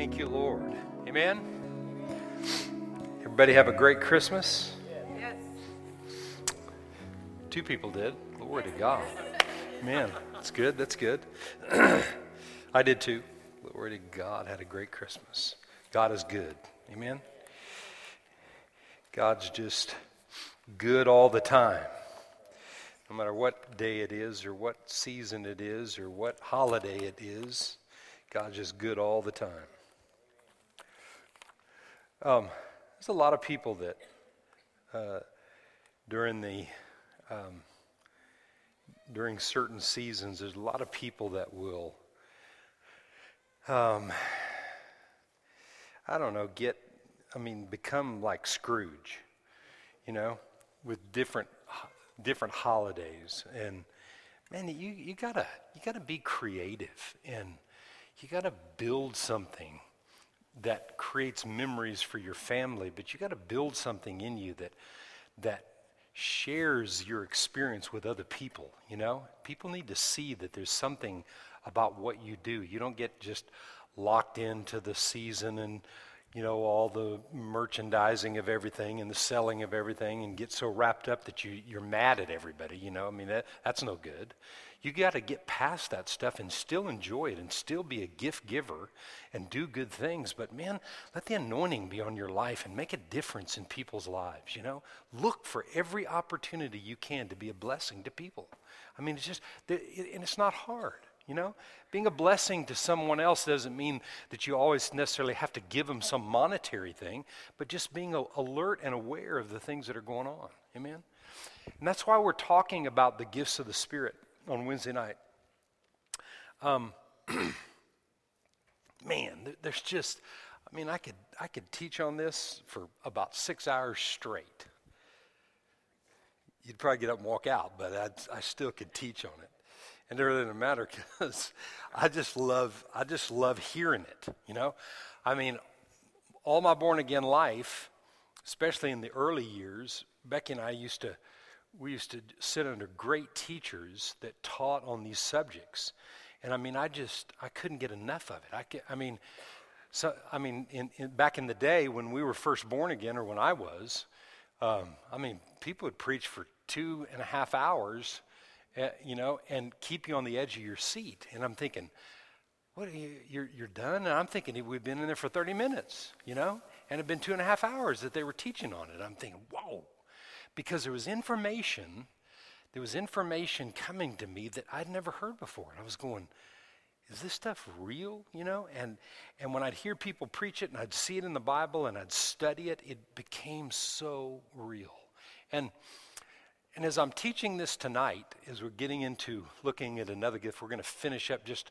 [0.00, 0.62] Thank you, Lord.
[1.06, 1.42] Amen.
[3.20, 4.72] Everybody have a great Christmas?
[5.18, 5.34] Yes.
[7.50, 8.14] Two people did.
[8.38, 9.04] Glory to God.
[9.82, 10.78] Man, that's good.
[10.78, 11.20] That's good.
[12.72, 13.22] I did too.
[13.70, 14.46] Glory to God.
[14.46, 15.56] Had a great Christmas.
[15.92, 16.54] God is good.
[16.90, 17.20] Amen.
[19.12, 19.94] God's just
[20.78, 21.84] good all the time.
[23.10, 27.18] No matter what day it is, or what season it is, or what holiday it
[27.20, 27.76] is,
[28.32, 29.66] God's just good all the time.
[32.22, 32.48] Um,
[32.98, 33.96] there's a lot of people that
[34.92, 35.20] uh,
[36.10, 36.66] during the
[37.30, 37.62] um,
[39.10, 41.94] during certain seasons, there's a lot of people that will,
[43.68, 44.12] um,
[46.06, 46.76] I don't know, get,
[47.34, 49.18] I mean, become like Scrooge,
[50.06, 50.38] you know,
[50.84, 51.48] with different
[52.22, 53.46] different holidays.
[53.56, 53.84] And
[54.52, 57.54] man you, you gotta you gotta be creative and
[58.18, 59.80] you gotta build something
[60.62, 64.72] that creates memories for your family, but you got to build something in you that
[65.42, 65.64] that
[66.12, 69.22] shares your experience with other people, you know?
[69.44, 71.24] People need to see that there's something
[71.64, 72.62] about what you do.
[72.62, 73.46] You don't get just
[73.96, 75.80] locked into the season and
[76.34, 80.68] you know all the merchandising of everything and the selling of everything and get so
[80.68, 83.08] wrapped up that you you're mad at everybody, you know?
[83.08, 84.34] I mean that that's no good.
[84.82, 88.06] You got to get past that stuff and still enjoy it and still be a
[88.06, 88.88] gift giver
[89.34, 90.32] and do good things.
[90.32, 90.80] But man,
[91.14, 94.62] let the anointing be on your life and make a difference in people's lives, you
[94.62, 94.82] know?
[95.12, 98.48] Look for every opportunity you can to be a blessing to people.
[98.98, 101.06] I mean, it's just, and it's not hard.
[101.30, 101.54] You know,
[101.92, 104.00] being a blessing to someone else doesn't mean
[104.30, 107.24] that you always necessarily have to give them some monetary thing,
[107.56, 110.48] but just being alert and aware of the things that are going on.
[110.74, 111.04] Amen?
[111.78, 114.16] And that's why we're talking about the gifts of the Spirit
[114.48, 115.14] on Wednesday night.
[116.62, 116.92] Um,
[119.06, 120.20] man, there's just,
[120.68, 124.66] I mean, I could, I could teach on this for about six hours straight.
[126.64, 129.59] You'd probably get up and walk out, but I'd, I still could teach on it.
[130.10, 130.88] And it really doesn't matter
[131.18, 131.52] because
[131.94, 134.74] I just love, I just love hearing it, you know?
[135.24, 135.58] I mean,
[136.44, 137.90] all my born again life,
[138.44, 141.16] especially in the early years, Becky and I used to,
[141.78, 145.92] we used to sit under great teachers that taught on these subjects.
[146.42, 148.82] And I mean, I just, I couldn't get enough of it.
[148.88, 149.18] I, I mean,
[149.92, 153.16] so, I mean, in, in, back in the day when we were first born again,
[153.16, 154.06] or when I was,
[154.62, 158.20] um, I mean, people would preach for two and a half hours,
[158.76, 161.26] uh, you know, and keep you on the edge of your seat.
[161.32, 161.90] And I'm thinking,
[162.74, 164.06] what, you, you're, you're done?
[164.06, 167.18] And I'm thinking we've been in there for 30 minutes, you know, and it'd been
[167.18, 169.02] two and a half hours that they were teaching on it.
[169.02, 169.84] I'm thinking, whoa,
[170.54, 172.06] because there was information,
[172.72, 175.68] there was information coming to me that I'd never heard before.
[175.72, 176.28] And I was going,
[177.10, 178.24] is this stuff real?
[178.32, 178.68] You know?
[178.74, 178.96] And
[179.40, 181.98] and when I'd hear people preach it and I'd see it in the Bible and
[181.98, 184.94] I'd study it, it became so real.
[185.52, 185.70] And
[186.76, 190.68] and as I'm teaching this tonight, as we're getting into looking at another gift, we're
[190.68, 191.70] going to finish up just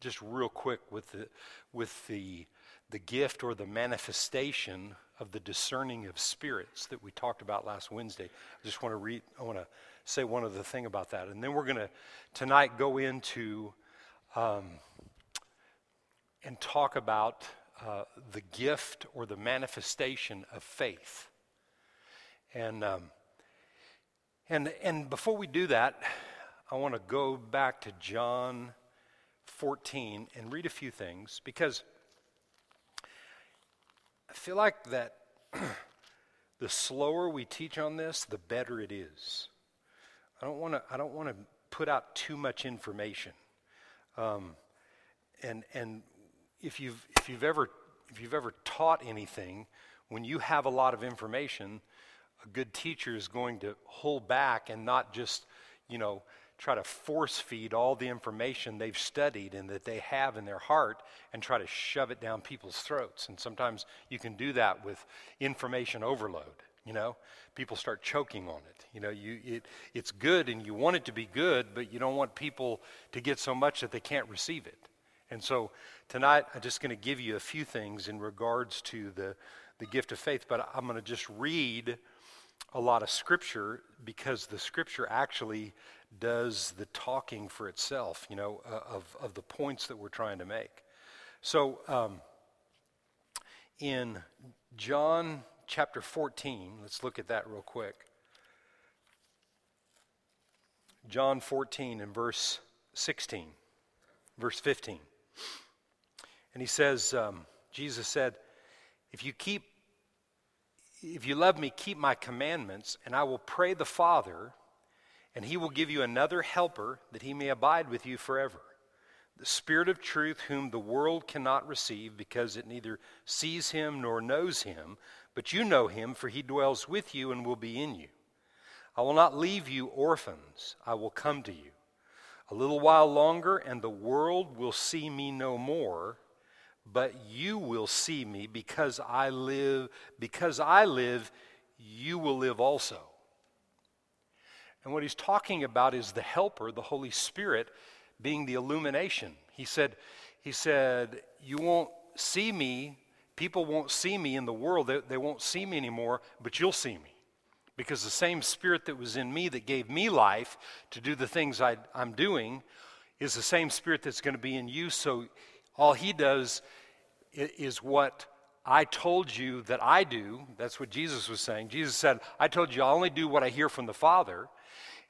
[0.00, 1.28] just real quick with the
[1.72, 2.46] with the
[2.90, 7.90] the gift or the manifestation of the discerning of spirits that we talked about last
[7.90, 8.24] Wednesday.
[8.24, 9.66] I just want to read, I want to
[10.04, 11.28] say one other thing about that.
[11.28, 11.90] And then we're going to
[12.34, 13.72] tonight go into
[14.34, 14.64] um,
[16.42, 17.46] and talk about
[17.86, 21.28] uh, the gift or the manifestation of faith.
[22.54, 23.02] And, um,
[24.50, 26.02] and, and before we do that,
[26.72, 28.72] I want to go back to John
[29.46, 31.84] 14 and read a few things because
[34.28, 35.14] I feel like that
[36.58, 39.48] the slower we teach on this, the better it is.
[40.42, 40.82] I don't want to.
[40.90, 41.34] I don't want to
[41.70, 43.32] put out too much information.
[44.16, 44.56] Um,
[45.42, 46.02] and and
[46.60, 47.70] if you've if you've ever
[48.08, 49.66] if you've ever taught anything,
[50.08, 51.82] when you have a lot of information,
[52.44, 55.46] a good teacher is going to hold back and not just
[55.88, 56.22] you know
[56.60, 60.58] try to force feed all the information they've studied and that they have in their
[60.58, 63.28] heart and try to shove it down people's throats.
[63.28, 65.04] And sometimes you can do that with
[65.40, 66.44] information overload.
[66.84, 67.16] You know,
[67.54, 68.84] people start choking on it.
[68.92, 71.98] You know, you, it, it's good and you want it to be good, but you
[71.98, 72.82] don't want people
[73.12, 74.78] to get so much that they can't receive it.
[75.30, 75.70] And so
[76.08, 79.34] tonight, I'm just going to give you a few things in regards to the,
[79.78, 81.96] the gift of faith, but I'm going to just read
[82.72, 85.72] a lot of scripture because the scripture actually
[86.18, 90.38] does the talking for itself, you know, uh, of, of the points that we're trying
[90.38, 90.84] to make.
[91.42, 92.20] So um,
[93.78, 94.18] in
[94.76, 97.94] John chapter 14, let's look at that real quick.
[101.08, 102.60] John 14 and verse
[102.94, 103.46] 16,
[104.38, 104.98] verse 15.
[106.54, 108.34] And he says, um, Jesus said,
[109.12, 109.62] If you keep,
[111.02, 114.52] if you love me, keep my commandments, and I will pray the Father,
[115.34, 118.60] and he will give you another helper that he may abide with you forever.
[119.38, 124.20] The Spirit of truth, whom the world cannot receive because it neither sees him nor
[124.20, 124.98] knows him,
[125.34, 128.08] but you know him, for he dwells with you and will be in you.
[128.96, 131.70] I will not leave you orphans, I will come to you.
[132.50, 136.18] A little while longer, and the world will see me no more,
[136.92, 139.88] but you will see me because I live,
[140.18, 141.30] because I live,
[141.78, 142.98] you will live also.
[144.84, 147.68] And what he's talking about is the helper, the Holy Spirit,
[148.20, 149.34] being the illumination.
[149.56, 149.96] He said,
[150.42, 152.98] he said, You won't see me,
[153.36, 156.72] people won't see me in the world, they, they won't see me anymore, but you'll
[156.72, 157.14] see me.
[157.76, 160.58] Because the same spirit that was in me that gave me life
[160.90, 162.62] to do the things I, I'm doing
[163.20, 164.90] is the same spirit that's going to be in you.
[164.90, 165.26] So
[165.76, 166.62] all he does
[167.32, 168.26] is what
[168.64, 170.42] I told you that I do.
[170.58, 171.68] That's what Jesus was saying.
[171.68, 174.48] Jesus said, I told you I only do what I hear from the Father.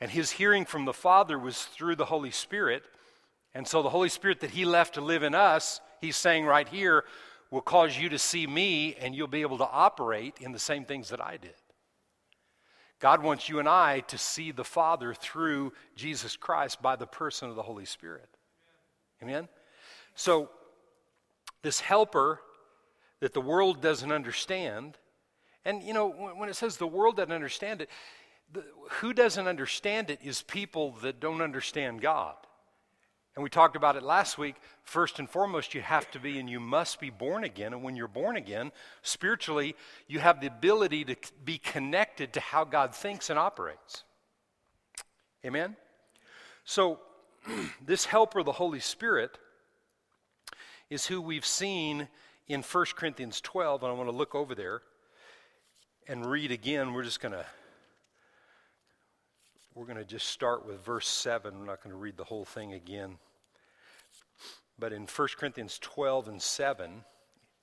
[0.01, 2.85] And his hearing from the Father was through the Holy Spirit.
[3.55, 6.69] And so the Holy Spirit that he left to live in us, he's saying right
[6.69, 7.05] here,
[7.51, 10.85] will cause you to see me and you'll be able to operate in the same
[10.85, 11.55] things that I did.
[13.01, 17.49] God wants you and I to see the Father through Jesus Christ by the person
[17.49, 18.29] of the Holy Spirit.
[19.23, 19.49] Amen?
[20.15, 20.51] So,
[21.63, 22.41] this helper
[23.21, 24.97] that the world doesn't understand,
[25.65, 27.91] and you know, when it says the world doesn't understand it,
[28.53, 28.65] the,
[29.01, 32.35] who doesn't understand it is people that don't understand God.
[33.37, 34.57] And we talked about it last week.
[34.83, 37.73] First and foremost, you have to be and you must be born again.
[37.73, 38.73] And when you're born again,
[39.03, 39.77] spiritually,
[40.09, 44.05] you have the ability to be connected to how God thinks and operates.
[45.45, 45.77] Amen?
[46.65, 46.99] So,
[47.87, 49.39] this helper, the Holy Spirit,
[50.91, 52.09] is who we've seen
[52.49, 53.85] in 1 Corinthians 12.
[53.85, 54.83] And I want to look over there
[56.09, 56.93] and read again.
[56.93, 57.47] We're just going to
[59.75, 61.55] we're going to just start with verse 7.
[61.55, 63.19] I'm not going to read the whole thing again.
[64.79, 67.05] But in 1 Corinthians 12 and 7,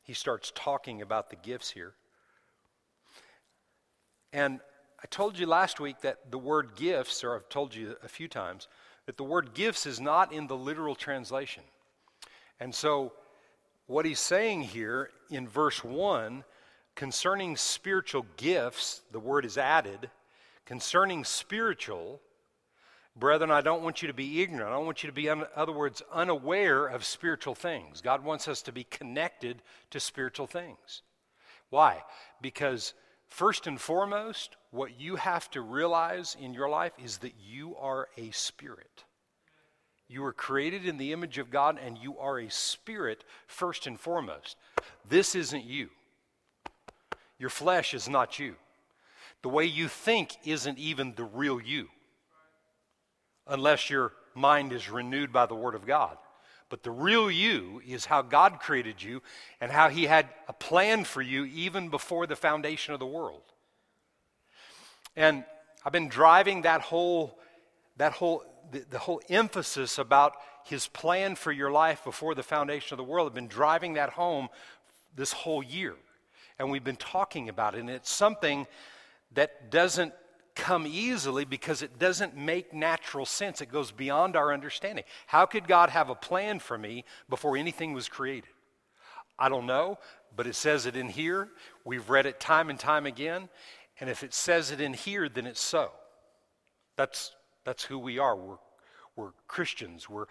[0.03, 1.94] he starts talking about the gifts here.
[4.31, 4.62] And
[5.03, 8.29] I told you last week that the word gifts, or I've told you a few
[8.29, 8.69] times,
[9.06, 11.63] that the word gifts is not in the literal translation.
[12.59, 13.13] And so,
[13.86, 16.44] what he's saying here in verse 1
[16.95, 20.09] concerning spiritual gifts, the word is added
[20.68, 22.19] concerning spiritual,
[23.15, 24.69] brethren, I don't want you to be ignorant.
[24.69, 28.01] I don't want you to be, in other words, unaware of spiritual things.
[28.01, 29.62] God wants us to be connected
[29.92, 31.03] to spiritual things.
[31.69, 32.03] Why?
[32.42, 32.94] Because
[33.27, 38.10] first and foremost, what you have to realize in your life is that you are
[38.18, 39.06] a spirit.
[40.07, 44.00] You were created in the image of God and you are a spirit first and
[44.00, 44.56] foremost.
[45.07, 45.89] This isn't you.
[47.39, 48.56] Your flesh is not you.
[49.42, 51.89] The way you think isn't even the real you,
[53.45, 56.18] unless your mind is renewed by the Word of God.
[56.69, 59.21] But the real you is how God created you
[59.62, 63.44] and how He had a plan for you even before the foundation of the world.
[65.15, 65.45] And
[65.86, 67.39] I've been driving that whole,
[67.98, 70.35] that whole, the, the whole emphasis about
[70.65, 73.27] His plan for your life before the foundation of the world.
[73.27, 74.50] I've been driving that home
[75.15, 75.95] this whole year.
[76.59, 77.79] And we've been talking about it.
[77.79, 78.67] And it's something
[79.33, 80.13] that doesn't
[80.55, 83.62] come easily because it doesn't make natural sense.
[83.62, 85.05] It goes beyond our understanding.
[85.27, 88.50] How could God have a plan for me before anything was created?
[89.38, 90.00] I don't know,
[90.36, 91.50] but it says it in here.
[91.86, 93.50] We've read it time and time again.
[94.00, 95.91] And if it says it in here, then it's so.
[96.95, 97.36] That's,
[97.67, 98.33] that's who we are.
[98.33, 98.55] We're,
[99.17, 100.09] we're Christians.
[100.09, 100.27] We're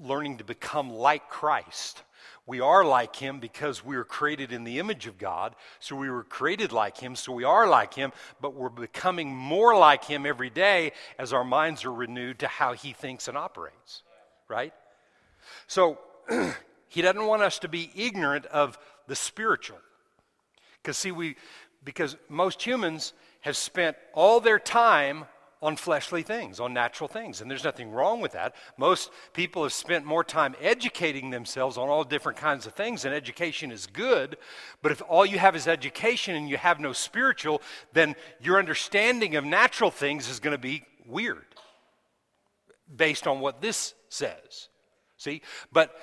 [0.00, 2.04] learning to become like Christ.
[2.46, 5.56] We are like him because we were created in the image of God.
[5.80, 9.76] So we were created like him, so we are like him, but we're becoming more
[9.76, 14.04] like him every day as our minds are renewed to how he thinks and operates.
[14.46, 14.72] Right?
[15.66, 15.98] So
[16.86, 18.78] he doesn't want us to be ignorant of
[19.08, 19.78] the spiritual.
[20.80, 21.34] Because, see, we,
[21.82, 25.24] because most humans have spent all their time
[25.60, 27.40] on fleshly things, on natural things.
[27.40, 28.54] And there's nothing wrong with that.
[28.76, 33.14] Most people have spent more time educating themselves on all different kinds of things, and
[33.14, 34.36] education is good.
[34.82, 37.60] But if all you have is education and you have no spiritual,
[37.92, 41.46] then your understanding of natural things is going to be weird
[42.94, 44.68] based on what this says.
[45.16, 45.42] See?
[45.72, 45.94] But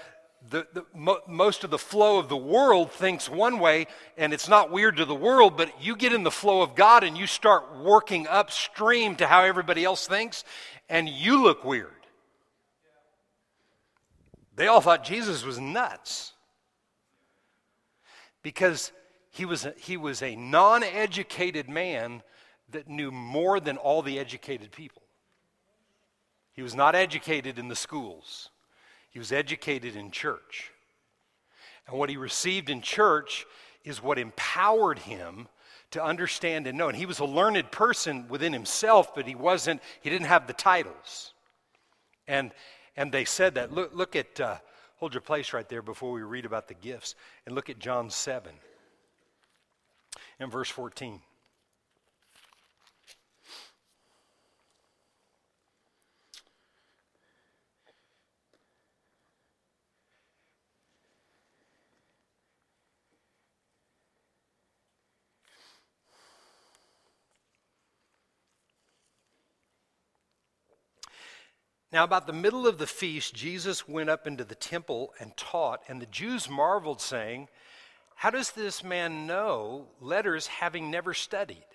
[0.49, 3.87] the, the mo- most of the flow of the world thinks one way,
[4.17, 7.03] and it's not weird to the world, but you get in the flow of God
[7.03, 10.43] and you start working upstream to how everybody else thinks,
[10.89, 11.91] and you look weird.
[14.55, 16.33] They all thought Jesus was nuts.
[18.45, 18.91] because
[19.31, 22.21] he was a, he was a non educated man
[22.69, 25.01] that knew more than all the educated people.
[26.53, 28.51] He was not educated in the schools,
[29.15, 30.73] he was educated in church.
[31.87, 33.45] And what he received in church
[33.85, 35.47] is what empowered him
[35.91, 36.89] to understand and know.
[36.89, 40.53] And he was a learned person within himself, but he wasn't, he didn't have the
[40.53, 41.33] titles.
[42.27, 42.51] And,
[42.97, 43.71] and they said that.
[43.71, 44.57] Look, look at, uh,
[44.97, 48.09] hold your place right there before we read about the gifts, and look at John
[48.09, 48.51] 7
[50.41, 51.21] and verse 14.
[71.91, 75.81] Now, about the middle of the feast, Jesus went up into the temple and taught,
[75.87, 77.47] and the Jews marveled, saying,
[78.15, 81.65] How does this man know letters having never studied?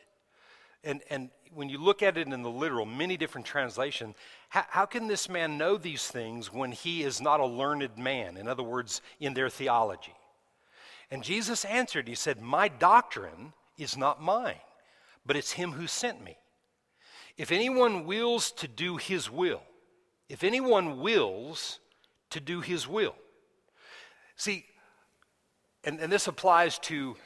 [0.83, 4.17] And, and when you look at it in the literal, many different translations,
[4.49, 8.37] how, how can this man know these things when he is not a learned man?
[8.37, 10.15] In other words, in their theology.
[11.11, 14.61] And Jesus answered, He said, My doctrine is not mine,
[15.27, 16.37] but it's him who sent me.
[17.37, 19.63] If anyone wills to do his will,
[20.31, 21.81] if anyone wills
[22.31, 23.17] to do his will.
[24.37, 24.65] See,
[25.83, 27.17] and, and this applies to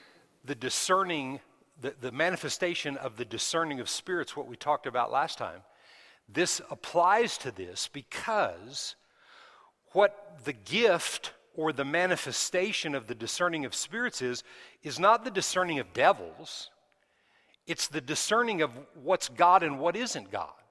[0.42, 1.40] the discerning,
[1.78, 5.61] the, the manifestation of the discerning of spirits, what we talked about last time.
[6.28, 8.96] This applies to this because
[9.92, 14.42] what the gift or the manifestation of the discerning of spirits is,
[14.82, 16.70] is not the discerning of devils,
[17.66, 20.63] it's the discerning of what's God and what isn't God.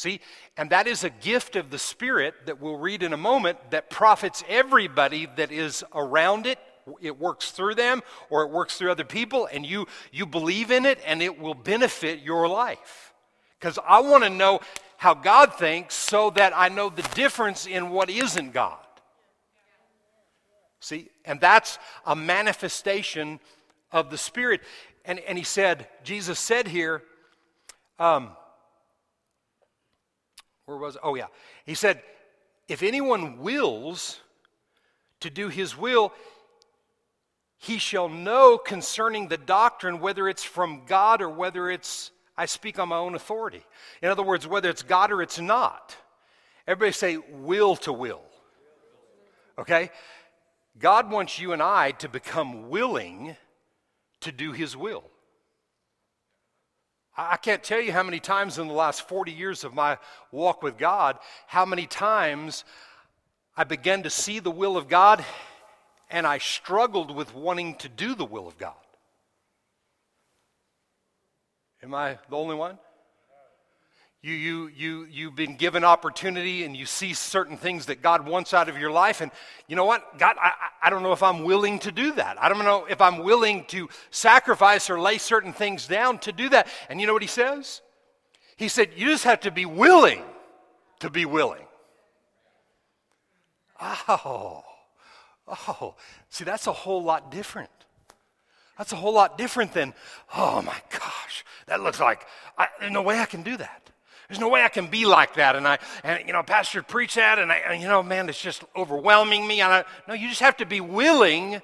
[0.00, 0.20] See,
[0.56, 3.90] and that is a gift of the Spirit that we'll read in a moment that
[3.90, 6.58] profits everybody that is around it.
[7.02, 10.86] It works through them or it works through other people, and you, you believe in
[10.86, 13.12] it, and it will benefit your life.
[13.58, 14.60] Because I want to know
[14.96, 18.78] how God thinks so that I know the difference in what isn't God.
[20.80, 23.38] See, and that's a manifestation
[23.92, 24.62] of the Spirit.
[25.04, 27.02] And, and he said, Jesus said here,
[27.98, 28.30] um,
[30.70, 31.00] where was it?
[31.04, 31.26] Oh, yeah.
[31.66, 32.00] He said,
[32.68, 34.20] if anyone wills
[35.18, 36.12] to do his will,
[37.58, 42.78] he shall know concerning the doctrine whether it's from God or whether it's, I speak
[42.78, 43.64] on my own authority.
[44.00, 45.96] In other words, whether it's God or it's not.
[46.68, 48.22] Everybody say, will to will.
[49.58, 49.90] Okay?
[50.78, 53.36] God wants you and I to become willing
[54.20, 55.02] to do his will.
[57.28, 59.98] I can't tell you how many times in the last 40 years of my
[60.32, 62.64] walk with God, how many times
[63.54, 65.22] I began to see the will of God
[66.08, 68.72] and I struggled with wanting to do the will of God.
[71.82, 72.78] Am I the only one?
[74.22, 78.52] You, you, you, you've been given opportunity and you see certain things that God wants
[78.52, 79.22] out of your life.
[79.22, 79.30] And
[79.66, 80.18] you know what?
[80.18, 82.36] God, I, I don't know if I'm willing to do that.
[82.42, 86.50] I don't know if I'm willing to sacrifice or lay certain things down to do
[86.50, 86.68] that.
[86.90, 87.80] And you know what he says?
[88.58, 90.22] He said, You just have to be willing
[90.98, 91.64] to be willing.
[93.80, 94.62] Oh,
[95.48, 95.94] oh.
[96.28, 97.70] See, that's a whole lot different.
[98.76, 99.94] That's a whole lot different than,
[100.34, 102.26] oh my gosh, that looks like,
[102.58, 103.89] I, no way I can do that.
[104.30, 105.56] There's no way I can be like that.
[105.56, 108.40] And I, and you know, pastor preach that, and I, and, you know, man, it's
[108.40, 109.60] just overwhelming me.
[109.60, 111.60] And I, no, you just have to be willing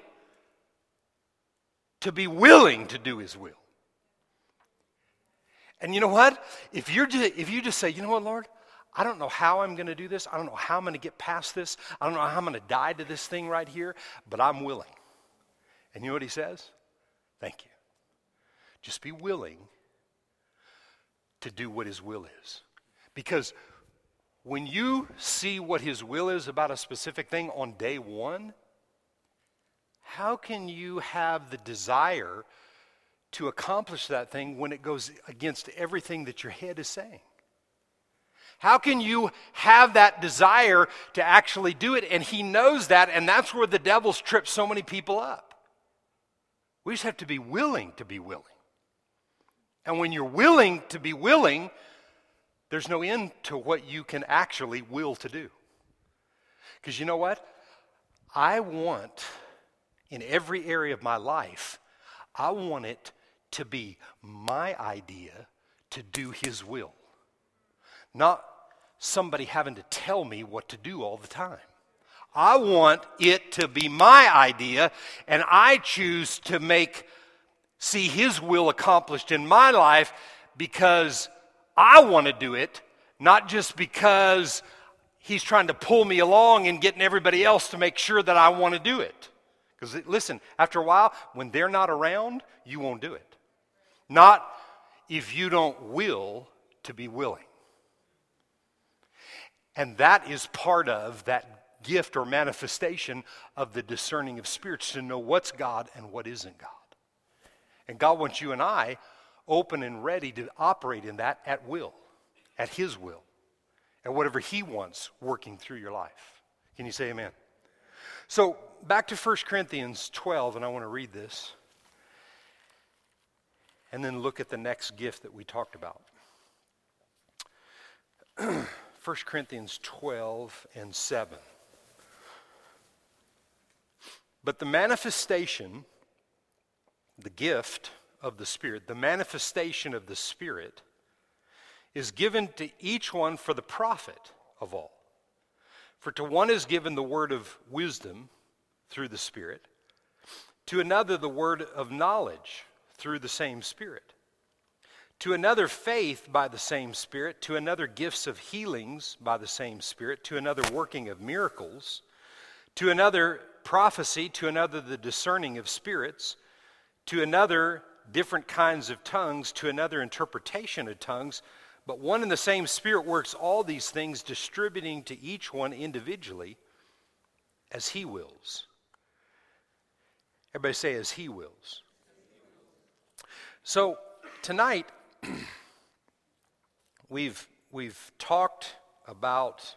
[2.01, 3.53] to be willing to do His will.
[5.81, 6.45] And you know what?
[6.73, 8.49] If you're just, if you just say, you know what, Lord,
[8.97, 10.27] I don't know how I'm going to do this.
[10.33, 11.77] I don't know how I'm going to get past this.
[12.01, 13.95] I don't know how I'm going to die to this thing right here,
[14.29, 14.89] but I'm willing.
[15.95, 16.69] And you know what He says?
[17.39, 17.71] Thank you.
[18.83, 19.59] Just be willing
[21.41, 22.63] to do what His will is.
[23.15, 23.53] Because
[24.43, 28.55] when you see what His will is about a specific thing on day one,
[30.03, 32.45] how can you have the desire
[33.33, 37.21] to accomplish that thing when it goes against everything that your head is saying?
[38.59, 42.05] How can you have that desire to actually do it?
[42.11, 45.55] And he knows that, and that's where the devil's tripped so many people up.
[46.85, 48.45] We just have to be willing to be willing.
[49.87, 51.71] And when you're willing to be willing,
[52.71, 55.49] there's no end to what you can actually will to do.
[56.81, 57.47] Because you know what?
[58.35, 59.25] I want,
[60.11, 61.79] in every area of my life,
[62.35, 63.13] I want it
[63.53, 65.47] to be my idea
[65.91, 66.93] to do His will,
[68.13, 68.45] not
[68.99, 71.59] somebody having to tell me what to do all the time.
[72.35, 74.91] I want it to be my idea,
[75.27, 77.07] and I choose to make,
[77.79, 80.13] see His will accomplished in my life
[80.57, 81.29] because
[81.77, 82.81] I want to do it,
[83.19, 84.63] not just because
[85.19, 88.51] He's trying to pull me along and getting everybody else to make sure that I
[88.51, 89.29] want to do it.
[89.79, 93.37] Because listen, after a while, when they're not around, you won't do it.
[94.09, 94.47] Not
[95.09, 96.49] if you don't will
[96.85, 97.45] to be willing.
[99.75, 103.23] And that is part of that gift or manifestation
[103.57, 106.71] of the discerning of spirits to know what's God and what isn't God.
[107.89, 108.99] And God wants you and I
[109.49, 111.95] open and ready to operate in that at will,
[112.59, 113.23] at His will,
[114.05, 116.43] at whatever He wants working through your life.
[116.77, 117.31] Can you say amen?
[118.29, 121.53] So, back to 1 Corinthians 12, and I want to read this.
[123.93, 126.03] And then look at the next gift that we talked about.
[129.07, 131.39] 1 Corinthians 12 and 7.
[134.43, 135.85] But the manifestation,
[137.19, 140.83] the gift of the Spirit, the manifestation of the Spirit,
[141.95, 144.93] is given to each one for the profit of all.
[145.99, 148.29] For to one is given the word of wisdom
[148.91, 149.67] through the Spirit,
[150.67, 154.13] to another the word of knowledge through the same Spirit,
[155.21, 159.81] to another faith by the same Spirit, to another gifts of healings by the same
[159.81, 162.03] Spirit, to another working of miracles,
[162.75, 166.37] to another prophecy, to another the discerning of spirits,
[167.07, 167.83] to another
[168.13, 171.43] different kinds of tongues, to another interpretation of tongues.
[171.87, 176.57] But one and the same Spirit works all these things, distributing to each one individually
[177.73, 178.67] as He wills.
[180.55, 181.83] Everybody say, as He wills.
[183.63, 183.99] So
[184.43, 184.87] tonight,
[187.09, 189.75] we've, we've talked about,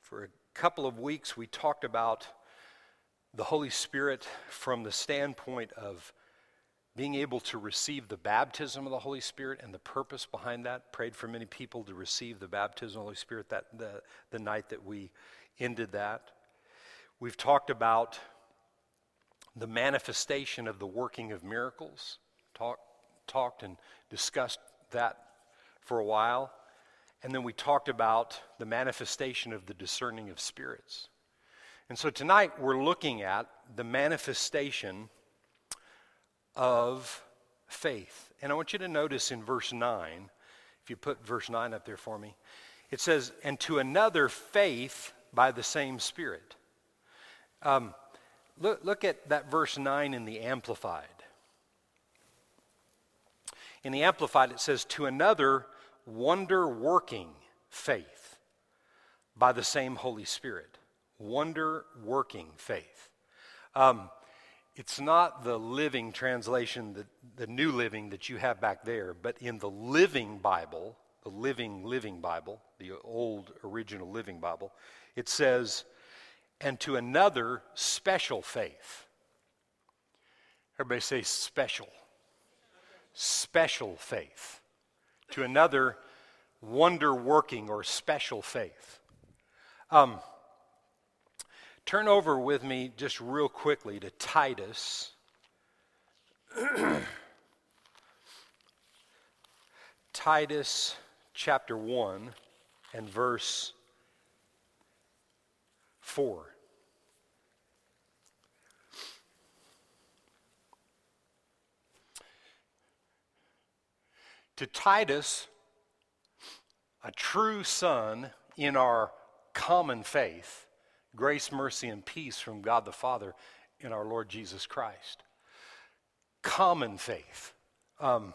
[0.00, 2.26] for a couple of weeks, we talked about
[3.34, 6.12] the Holy Spirit from the standpoint of
[6.96, 10.92] being able to receive the baptism of the Holy Spirit and the purpose behind that.
[10.92, 14.38] Prayed for many people to receive the baptism of the Holy Spirit that the, the
[14.38, 15.10] night that we
[15.58, 16.30] ended that.
[17.18, 18.18] We've talked about
[19.56, 22.18] the manifestation of the working of miracles.
[22.54, 22.78] Talk,
[23.26, 23.76] talked and
[24.10, 25.18] discussed that
[25.80, 26.52] for a while.
[27.22, 31.08] And then we talked about the manifestation of the discerning of spirits.
[31.88, 35.08] And so tonight we're looking at the manifestation
[36.56, 37.22] of
[37.66, 38.32] faith.
[38.42, 40.30] And I want you to notice in verse 9,
[40.82, 42.34] if you put verse 9 up there for me,
[42.90, 46.54] it says, and to another faith by the same Spirit.
[47.62, 47.94] Um,
[48.60, 51.06] look, look at that verse 9 in the Amplified.
[53.82, 55.66] In the Amplified, it says, to another
[56.06, 57.28] wonder working
[57.68, 58.38] faith
[59.36, 60.78] by the same Holy Spirit.
[61.18, 63.10] Wonder working faith.
[63.74, 64.10] Um,
[64.76, 67.06] it's not the living translation, the,
[67.36, 71.84] the new living that you have back there, but in the living Bible, the living,
[71.84, 74.72] living Bible, the old original living Bible,
[75.14, 75.84] it says,
[76.60, 79.06] and to another special faith.
[80.78, 81.88] Everybody say special.
[83.12, 84.60] Special faith.
[85.30, 85.96] To another
[86.60, 88.98] wonder working or special faith.
[89.90, 90.18] Um,
[91.86, 95.12] Turn over with me just real quickly to Titus.
[100.14, 100.96] Titus
[101.34, 102.30] chapter 1
[102.94, 103.74] and verse
[106.00, 106.54] 4.
[114.56, 115.48] To Titus,
[117.02, 119.10] a true son in our
[119.52, 120.64] common faith
[121.16, 123.34] grace, mercy, and peace from God the Father
[123.80, 125.22] in our Lord Jesus Christ.
[126.42, 127.52] Common faith.
[128.00, 128.34] Um,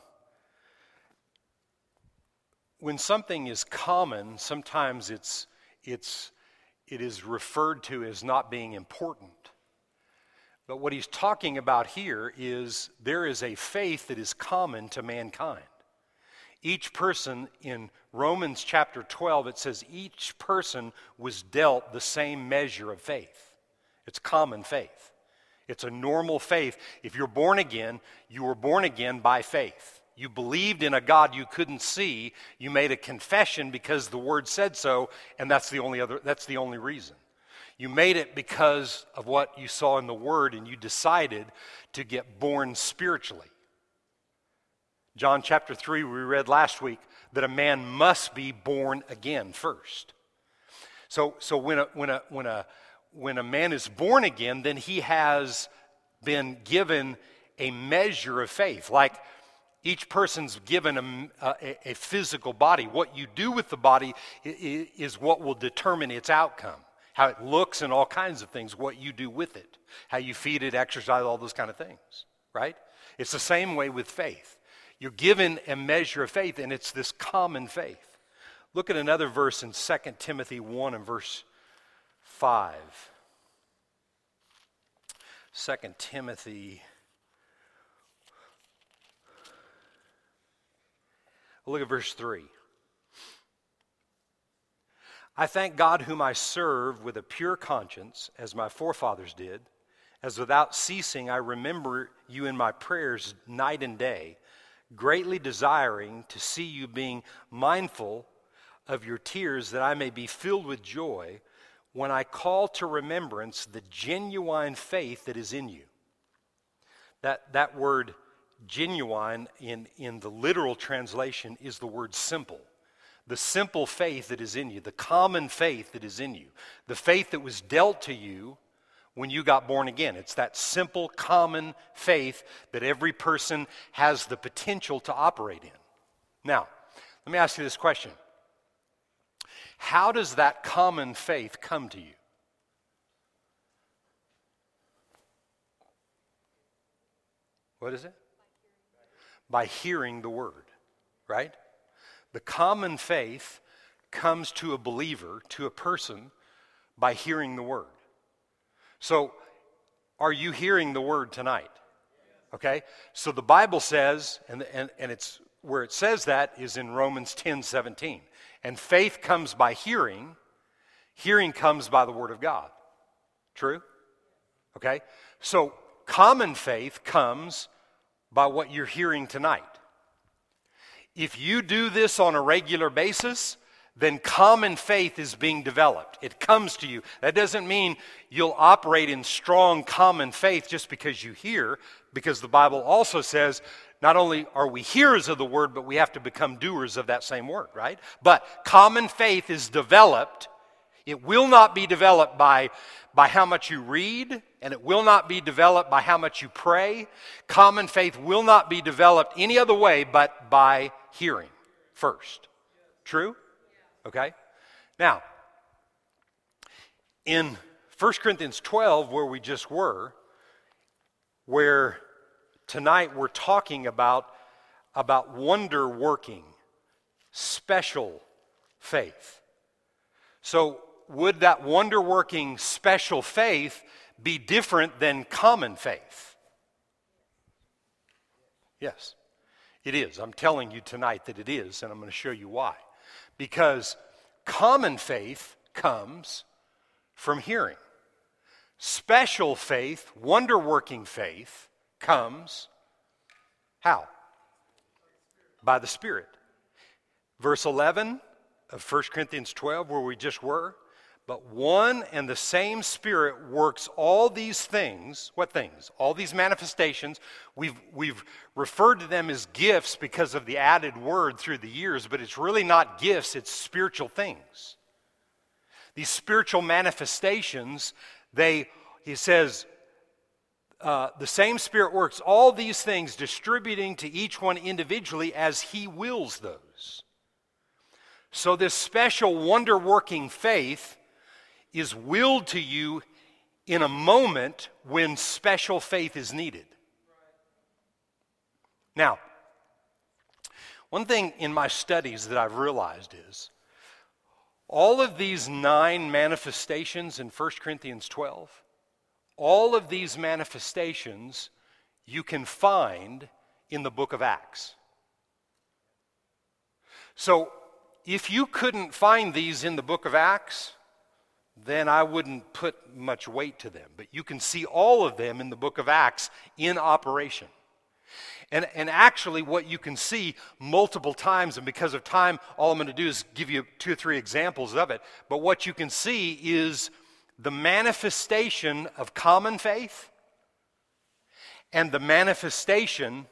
[2.80, 5.48] when something is common, sometimes it's,
[5.84, 6.32] it's,
[6.88, 9.32] it is referred to as not being important.
[10.68, 15.02] But what he's talking about here is there is a faith that is common to
[15.02, 15.64] mankind.
[16.62, 22.92] Each person in Romans chapter 12, it says each person was dealt the same measure
[22.92, 23.54] of faith.
[24.08, 25.12] It's common faith.
[25.68, 26.78] It's a normal faith.
[27.04, 30.02] If you're born again, you were born again by faith.
[30.18, 32.34] You believed in a God you couldn't see.
[32.58, 36.46] You made a confession because the word said so, and that's the only other that's
[36.46, 37.16] the only reason.
[37.78, 41.46] You made it because of what you saw in the word and you decided
[41.94, 43.48] to get born spiritually.
[45.20, 47.00] John chapter 3, we read last week
[47.34, 50.14] that a man must be born again first.
[51.10, 52.66] So, so when, a, when, a, when, a,
[53.12, 55.68] when a man is born again, then he has
[56.24, 57.18] been given
[57.58, 58.90] a measure of faith.
[58.90, 59.14] Like
[59.84, 62.86] each person's given a, a, a physical body.
[62.86, 66.80] What you do with the body is what will determine its outcome.
[67.12, 70.34] How it looks and all kinds of things, what you do with it, how you
[70.34, 72.78] feed it, exercise, all those kind of things, right?
[73.18, 74.56] It's the same way with faith.
[75.00, 78.18] You're given a measure of faith, and it's this common faith.
[78.74, 81.44] Look at another verse in 2 Timothy 1 and verse
[82.22, 82.76] 5.
[85.54, 86.82] 2 Timothy.
[91.66, 92.44] Look at verse 3.
[95.38, 99.62] I thank God, whom I serve with a pure conscience, as my forefathers did,
[100.22, 104.38] as without ceasing I remember you in my prayers night and day,
[104.96, 108.26] greatly desiring to see you being mindful
[108.88, 111.42] of your tears, that I may be filled with joy
[111.94, 115.84] when I call to remembrance the genuine faith that is in you.
[117.22, 118.14] That, that word
[118.68, 122.60] genuine in, in the literal translation is the word simple.
[123.28, 126.48] The simple faith that is in you, the common faith that is in you,
[126.88, 128.58] the faith that was dealt to you
[129.20, 130.16] when you got born again.
[130.16, 135.78] It's that simple, common faith that every person has the potential to operate in.
[136.46, 136.70] Now,
[137.26, 138.12] let me ask you this question
[139.78, 142.14] how does that common faith come to you?
[147.80, 148.14] What is it?
[149.50, 150.64] By hearing the word,
[151.28, 151.54] right?
[152.32, 153.60] The common faith
[154.12, 156.32] comes to a believer, to a person,
[156.98, 157.88] by hearing the word.
[159.00, 159.34] So,
[160.20, 161.70] are you hearing the word tonight?
[162.54, 162.82] Okay?
[163.14, 167.34] So the Bible says, and, and, and it's where it says that is in Romans
[167.36, 168.22] 10 17.
[168.64, 170.36] And faith comes by hearing,
[171.14, 172.70] hearing comes by the Word of God.
[173.56, 173.82] True?
[174.76, 175.02] Okay?
[175.40, 175.74] So,
[176.06, 177.70] common faith comes
[178.32, 179.64] by what you're hearing tonight.
[181.16, 183.58] If you do this on a regular basis,
[184.00, 186.18] then common faith is being developed.
[186.22, 187.04] It comes to you.
[187.22, 187.98] That doesn't mean
[188.30, 191.80] you'll operate in strong common faith just because you hear,
[192.14, 193.62] because the Bible also says
[194.02, 197.08] not only are we hearers of the word, but we have to become doers of
[197.08, 198.00] that same word, right?
[198.24, 200.48] But common faith is developed.
[201.06, 202.70] It will not be developed by,
[203.14, 206.48] by how much you read, and it will not be developed by how much you
[206.48, 207.08] pray.
[207.48, 211.50] Common faith will not be developed any other way but by hearing
[211.94, 212.48] first.
[213.04, 213.36] True?
[214.10, 214.34] Okay?
[214.98, 215.22] Now,
[217.26, 217.58] in
[218.00, 220.16] 1 Corinthians 12, where we just were,
[221.46, 222.00] where
[222.66, 224.26] tonight we're talking about,
[224.96, 226.44] about wonder working,
[227.30, 228.20] special
[228.80, 229.42] faith.
[230.42, 233.84] So, would that wonder working special faith
[234.22, 236.36] be different than common faith?
[238.80, 239.14] Yes,
[239.84, 240.18] it is.
[240.18, 242.74] I'm telling you tonight that it is, and I'm going to show you why.
[243.40, 243.98] Because
[244.46, 246.44] common faith comes
[247.16, 247.78] from hearing.
[248.78, 252.68] Special faith, wonder working faith, comes
[253.80, 254.08] how?
[255.64, 256.28] By the Spirit.
[257.40, 258.20] Verse 11
[258.70, 260.76] of 1 Corinthians 12, where we just were.
[261.30, 265.32] But one and the same Spirit works all these things.
[265.36, 265.92] What things?
[266.00, 267.20] All these manifestations.
[267.56, 268.24] We've, we've
[268.56, 272.40] referred to them as gifts because of the added word through the years, but it's
[272.40, 274.78] really not gifts, it's spiritual things.
[275.94, 277.94] These spiritual manifestations,
[278.34, 278.68] they,
[279.06, 279.68] he says,
[280.82, 285.86] uh, the same Spirit works all these things, distributing to each one individually as He
[285.86, 287.04] wills those.
[288.32, 290.96] So, this special wonder working faith
[291.74, 293.02] is willed to you
[293.68, 296.66] in a moment when special faith is needed.
[298.96, 299.20] Now,
[300.90, 303.52] one thing in my studies that I've realized is
[304.68, 308.64] all of these nine manifestations in 1 Corinthians 12
[309.40, 311.50] all of these manifestations
[312.06, 313.30] you can find
[313.70, 314.76] in the book of Acts.
[317.16, 317.50] So,
[318.06, 320.74] if you couldn't find these in the book of Acts,
[321.66, 323.90] then I wouldn't put much weight to them.
[323.98, 327.48] But you can see all of them in the book of Acts in operation.
[328.52, 332.78] And, and actually, what you can see multiple times, and because of time, all I'm
[332.78, 335.02] going to do is give you two or three examples of it.
[335.30, 336.90] But what you can see is
[337.38, 340.10] the manifestation of common faith
[341.72, 343.28] and the manifestation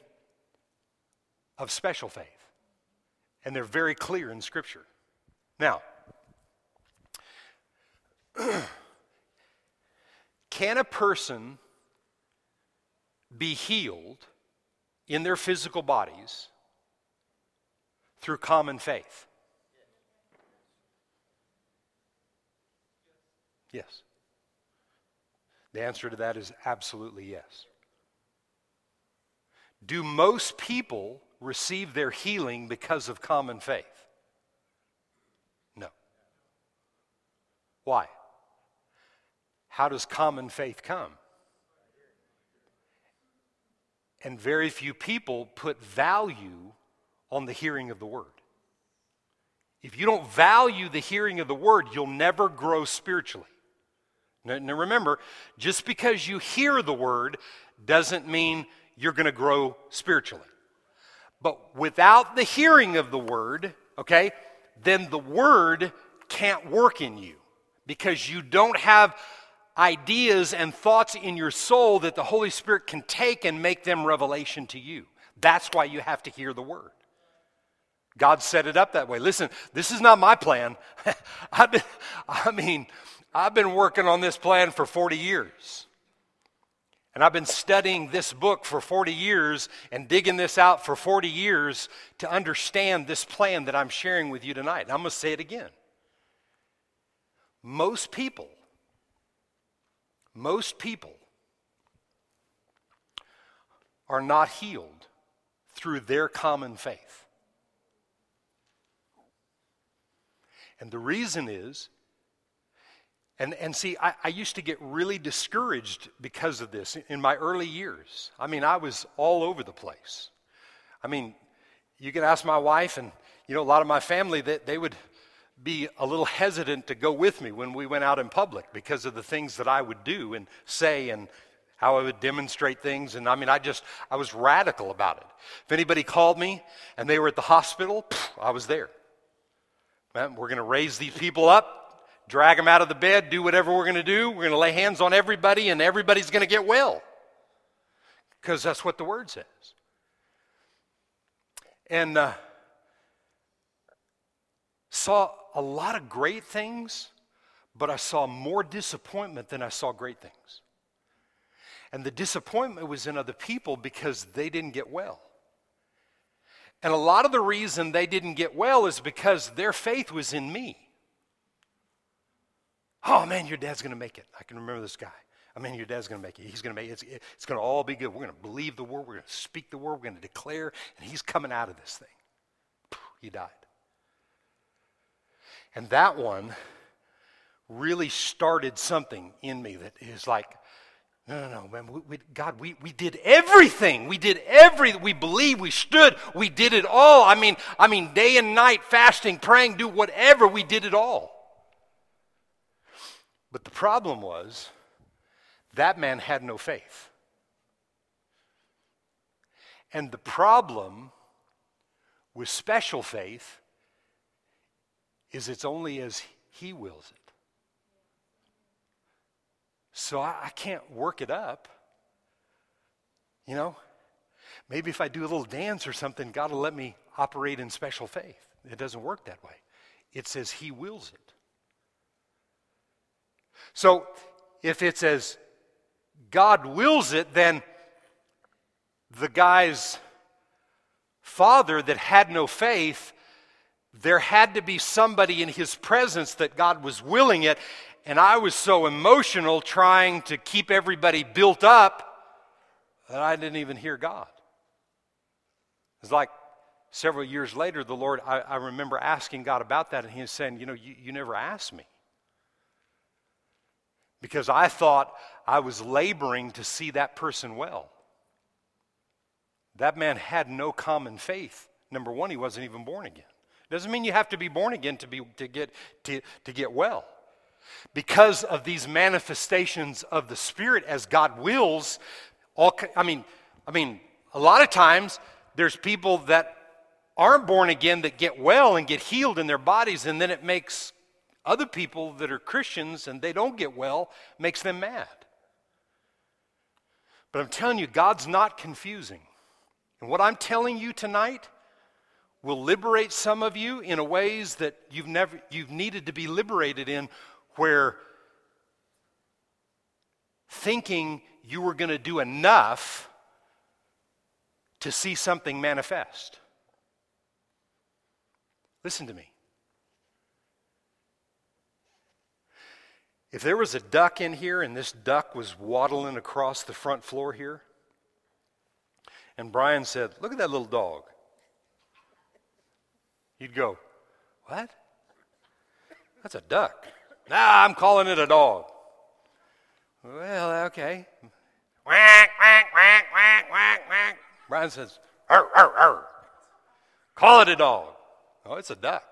[1.58, 2.26] of special faith.
[3.44, 4.84] And they're very clear in Scripture.
[5.58, 5.82] Now,
[10.50, 11.58] can a person
[13.36, 14.26] be healed
[15.06, 16.48] in their physical bodies
[18.20, 19.26] through common faith?
[23.72, 24.02] Yes.
[25.72, 27.66] The answer to that is absolutely yes.
[29.84, 33.84] Do most people receive their healing because of common faith?
[35.76, 35.88] No.
[37.84, 38.06] Why?
[39.78, 41.12] How does common faith come?
[44.24, 46.72] And very few people put value
[47.30, 48.24] on the hearing of the word.
[49.84, 53.46] If you don't value the hearing of the word, you'll never grow spiritually.
[54.44, 55.20] Now, remember,
[55.58, 57.38] just because you hear the word
[57.86, 60.42] doesn't mean you're going to grow spiritually.
[61.40, 64.32] But without the hearing of the word, okay,
[64.82, 65.92] then the word
[66.28, 67.36] can't work in you
[67.86, 69.16] because you don't have
[69.78, 74.04] ideas and thoughts in your soul that the Holy Spirit can take and make them
[74.04, 75.06] revelation to you.
[75.40, 76.90] That's why you have to hear the word.
[78.18, 79.20] God set it up that way.
[79.20, 80.76] Listen, this is not my plan.
[81.70, 81.82] been,
[82.28, 82.86] I mean,
[83.32, 85.86] I've been working on this plan for 40 years.
[87.14, 91.28] And I've been studying this book for 40 years and digging this out for 40
[91.28, 91.88] years
[92.18, 94.82] to understand this plan that I'm sharing with you tonight.
[94.82, 95.70] And I'm going to say it again.
[97.62, 98.48] Most people,
[100.38, 101.14] most people
[104.08, 105.06] are not healed
[105.74, 107.26] through their common faith.
[110.80, 111.88] And the reason is
[113.40, 117.36] and, and see, I, I, used to get really discouraged because of this in my
[117.36, 118.32] early years.
[118.38, 120.30] I mean, I was all over the place.
[121.04, 121.36] I mean,
[122.00, 123.12] you can ask my wife, and
[123.46, 124.96] you know, a lot of my family that they, they would
[125.62, 129.04] be a little hesitant to go with me when we went out in public because
[129.04, 131.28] of the things that I would do and say and
[131.76, 133.14] how I would demonstrate things.
[133.14, 135.26] And I mean, I just, I was radical about it.
[135.66, 136.62] If anybody called me
[136.96, 138.06] and they were at the hospital,
[138.40, 138.88] I was there.
[140.14, 141.78] Man, we're going to raise these people up
[142.28, 144.28] drag them out of the bed, do whatever we're going to do.
[144.28, 147.02] We're going to lay hands on everybody, and everybody's going to get well.
[148.40, 149.44] Because that's what the word says.
[151.90, 152.34] And uh,
[154.90, 157.08] saw a lot of great things,
[157.76, 160.62] but I saw more disappointment than I saw great things.
[161.92, 165.20] And the disappointment was in other people because they didn't get well.
[166.80, 170.32] And a lot of the reason they didn't get well is because their faith was
[170.32, 170.76] in me.
[173.04, 174.26] Oh man, your dad's going to make it.
[174.38, 175.08] I can remember this guy.
[175.08, 176.46] Oh, I mean, your dad's going to make it.
[176.46, 176.92] He's going to make it.
[176.92, 178.08] It's, it's going to all be good.
[178.08, 179.08] We're going to believe the word.
[179.08, 179.94] We're going to speak the word.
[179.94, 183.00] We're going to declare, and he's coming out of this thing.
[183.20, 183.48] He died.
[185.78, 186.56] And that one
[187.68, 190.48] really started something in me that is like,
[191.28, 191.86] no, no, no, man.
[191.86, 194.08] We, we, God, we, we did everything.
[194.08, 195.00] We did everything.
[195.02, 195.60] We believed.
[195.60, 196.16] We stood.
[196.34, 197.22] We did it all.
[197.22, 200.48] I mean, I mean, day and night, fasting, praying, do whatever.
[200.48, 201.30] We did it all.
[203.52, 204.70] But the problem was
[205.74, 207.08] that man had no faith.
[209.92, 211.12] And the problem
[212.34, 213.60] with special faith
[215.32, 217.32] is it's only as he wills it.
[219.92, 221.68] So I, I can't work it up.
[223.46, 223.76] You know,
[224.68, 227.70] maybe if I do a little dance or something, God will let me operate in
[227.70, 228.36] special faith.
[228.70, 229.54] It doesn't work that way.
[230.12, 231.32] It says he wills it.
[233.74, 234.06] So
[234.62, 235.36] if it's as
[236.30, 237.62] God wills it, then
[239.18, 239.98] the guy's
[241.20, 243.12] father that had no faith,
[243.94, 247.58] there had to be somebody in his presence that God was willing it.
[248.06, 252.04] And I was so emotional trying to keep everybody built up
[253.10, 254.28] that I didn't even hear God.
[256.02, 256.30] It's like
[256.90, 260.30] several years later, the Lord, I, I remember asking God about that, and He was
[260.30, 261.84] saying, You know, you, you never asked me
[264.20, 265.12] because I thought
[265.46, 267.90] I was laboring to see that person well.
[269.76, 271.68] That man had no common faith.
[271.90, 273.24] Number one, he wasn't even born again.
[273.70, 275.70] Doesn't mean you have to be born again to, be, to, get,
[276.04, 277.04] to, to get well.
[277.92, 281.98] Because of these manifestations of the Spirit as God wills,
[282.54, 283.24] all, I mean,
[283.66, 284.00] I mean,
[284.32, 285.20] a lot of times
[285.56, 286.56] there's people that
[287.16, 290.42] aren't born again that get well and get healed in their bodies, and then it
[290.42, 290.92] makes
[291.44, 295.08] other people that are Christians and they don't get well makes them mad.
[297.32, 299.20] But I'm telling you, God's not confusing.
[300.00, 301.48] And what I'm telling you tonight
[302.42, 306.88] will liberate some of you in ways that you've never you've needed to be liberated
[306.88, 307.08] in
[307.56, 307.96] where
[310.48, 313.10] thinking you were going to do enough
[314.80, 316.38] to see something manifest.
[318.84, 319.32] Listen to me.
[323.32, 327.04] If there was a duck in here and this duck was waddling across the front
[327.04, 327.62] floor here,
[329.36, 331.02] and Brian said, Look at that little dog,
[333.38, 333.78] you'd go,
[334.46, 334.70] What?
[336.22, 336.86] That's a duck.
[337.30, 338.64] Nah, I'm calling it a dog.
[340.02, 341.06] Well, okay.
[341.84, 344.18] Whack, whack, whack, whack, whack, whack.
[344.48, 344.98] Brian says,
[345.28, 346.06] arr, arr, arr.
[347.14, 347.88] Call it a dog.
[348.46, 349.04] Oh, it's a duck.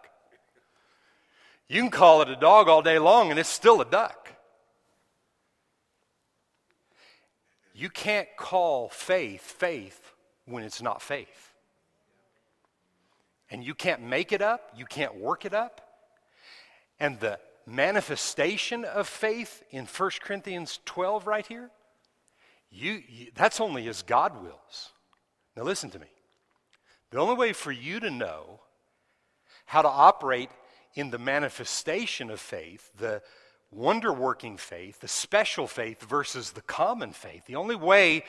[1.68, 4.32] You can call it a dog all day long, and it's still a duck.
[7.74, 10.12] You can't call faith faith
[10.46, 11.52] when it's not faith.
[13.50, 15.80] And you can't make it up, you can't work it up.
[16.98, 21.70] And the manifestation of faith in 1 Corinthians 12 right here,
[22.70, 24.92] you, you, that's only as God wills.
[25.56, 26.06] Now listen to me.
[27.10, 28.60] The only way for you to know
[29.66, 30.50] how to operate
[30.94, 33.22] in the manifestation of faith, the
[33.70, 38.24] wonder working faith, the special faith versus the common faith, the only way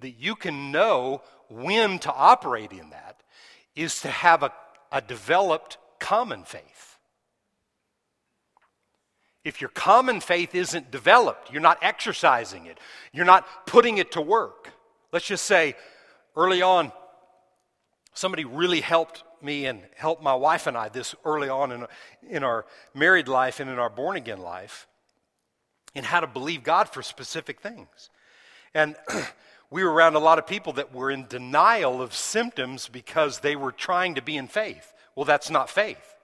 [0.00, 3.20] that you can know when to operate in that
[3.76, 4.52] is to have a,
[4.92, 6.98] a developed common faith.
[9.44, 12.78] If your common faith isn't developed, you're not exercising it,
[13.12, 14.72] you're not putting it to work.
[15.12, 15.74] Let's just say
[16.36, 16.92] early on,
[18.12, 21.86] somebody really helped me and helped my wife and I this early on in,
[22.28, 24.86] in our married life and in our born again life
[25.94, 28.10] in how to believe God for specific things.
[28.74, 28.96] And
[29.70, 33.56] we were around a lot of people that were in denial of symptoms because they
[33.56, 34.92] were trying to be in faith.
[35.14, 36.16] Well, that's not faith.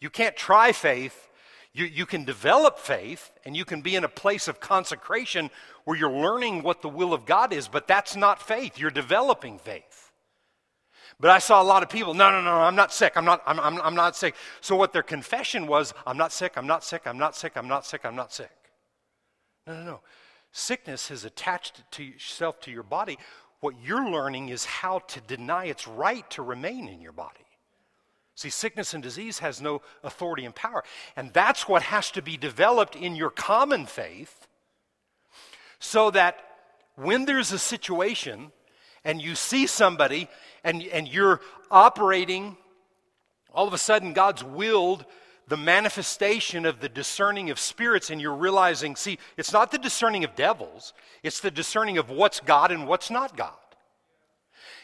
[0.00, 1.28] You can't try faith
[1.78, 5.50] you, you can develop faith and you can be in a place of consecration
[5.84, 8.78] where you're learning what the will of God is, but that's not faith.
[8.78, 10.10] You're developing faith.
[11.20, 13.12] But I saw a lot of people, no, no, no, I'm not sick.
[13.16, 14.34] I'm not, I'm, I'm, I'm not sick.
[14.60, 17.68] So what their confession was, I'm not sick, I'm not sick, I'm not sick, I'm
[17.68, 18.50] not sick, I'm not sick.
[19.66, 20.00] No, no, no.
[20.58, 23.16] Sickness has attached itself to your body.
[23.60, 27.46] What you're learning is how to deny its right to remain in your body.
[28.34, 30.82] See, sickness and disease has no authority and power.
[31.14, 34.48] And that's what has to be developed in your common faith
[35.78, 36.38] so that
[36.96, 38.50] when there's a situation
[39.04, 40.28] and you see somebody
[40.64, 41.40] and, and you're
[41.70, 42.56] operating,
[43.54, 45.04] all of a sudden God's willed
[45.48, 50.24] the manifestation of the discerning of spirits, and you're realizing, see, it's not the discerning
[50.24, 53.52] of devils, it's the discerning of what's God and what's not God.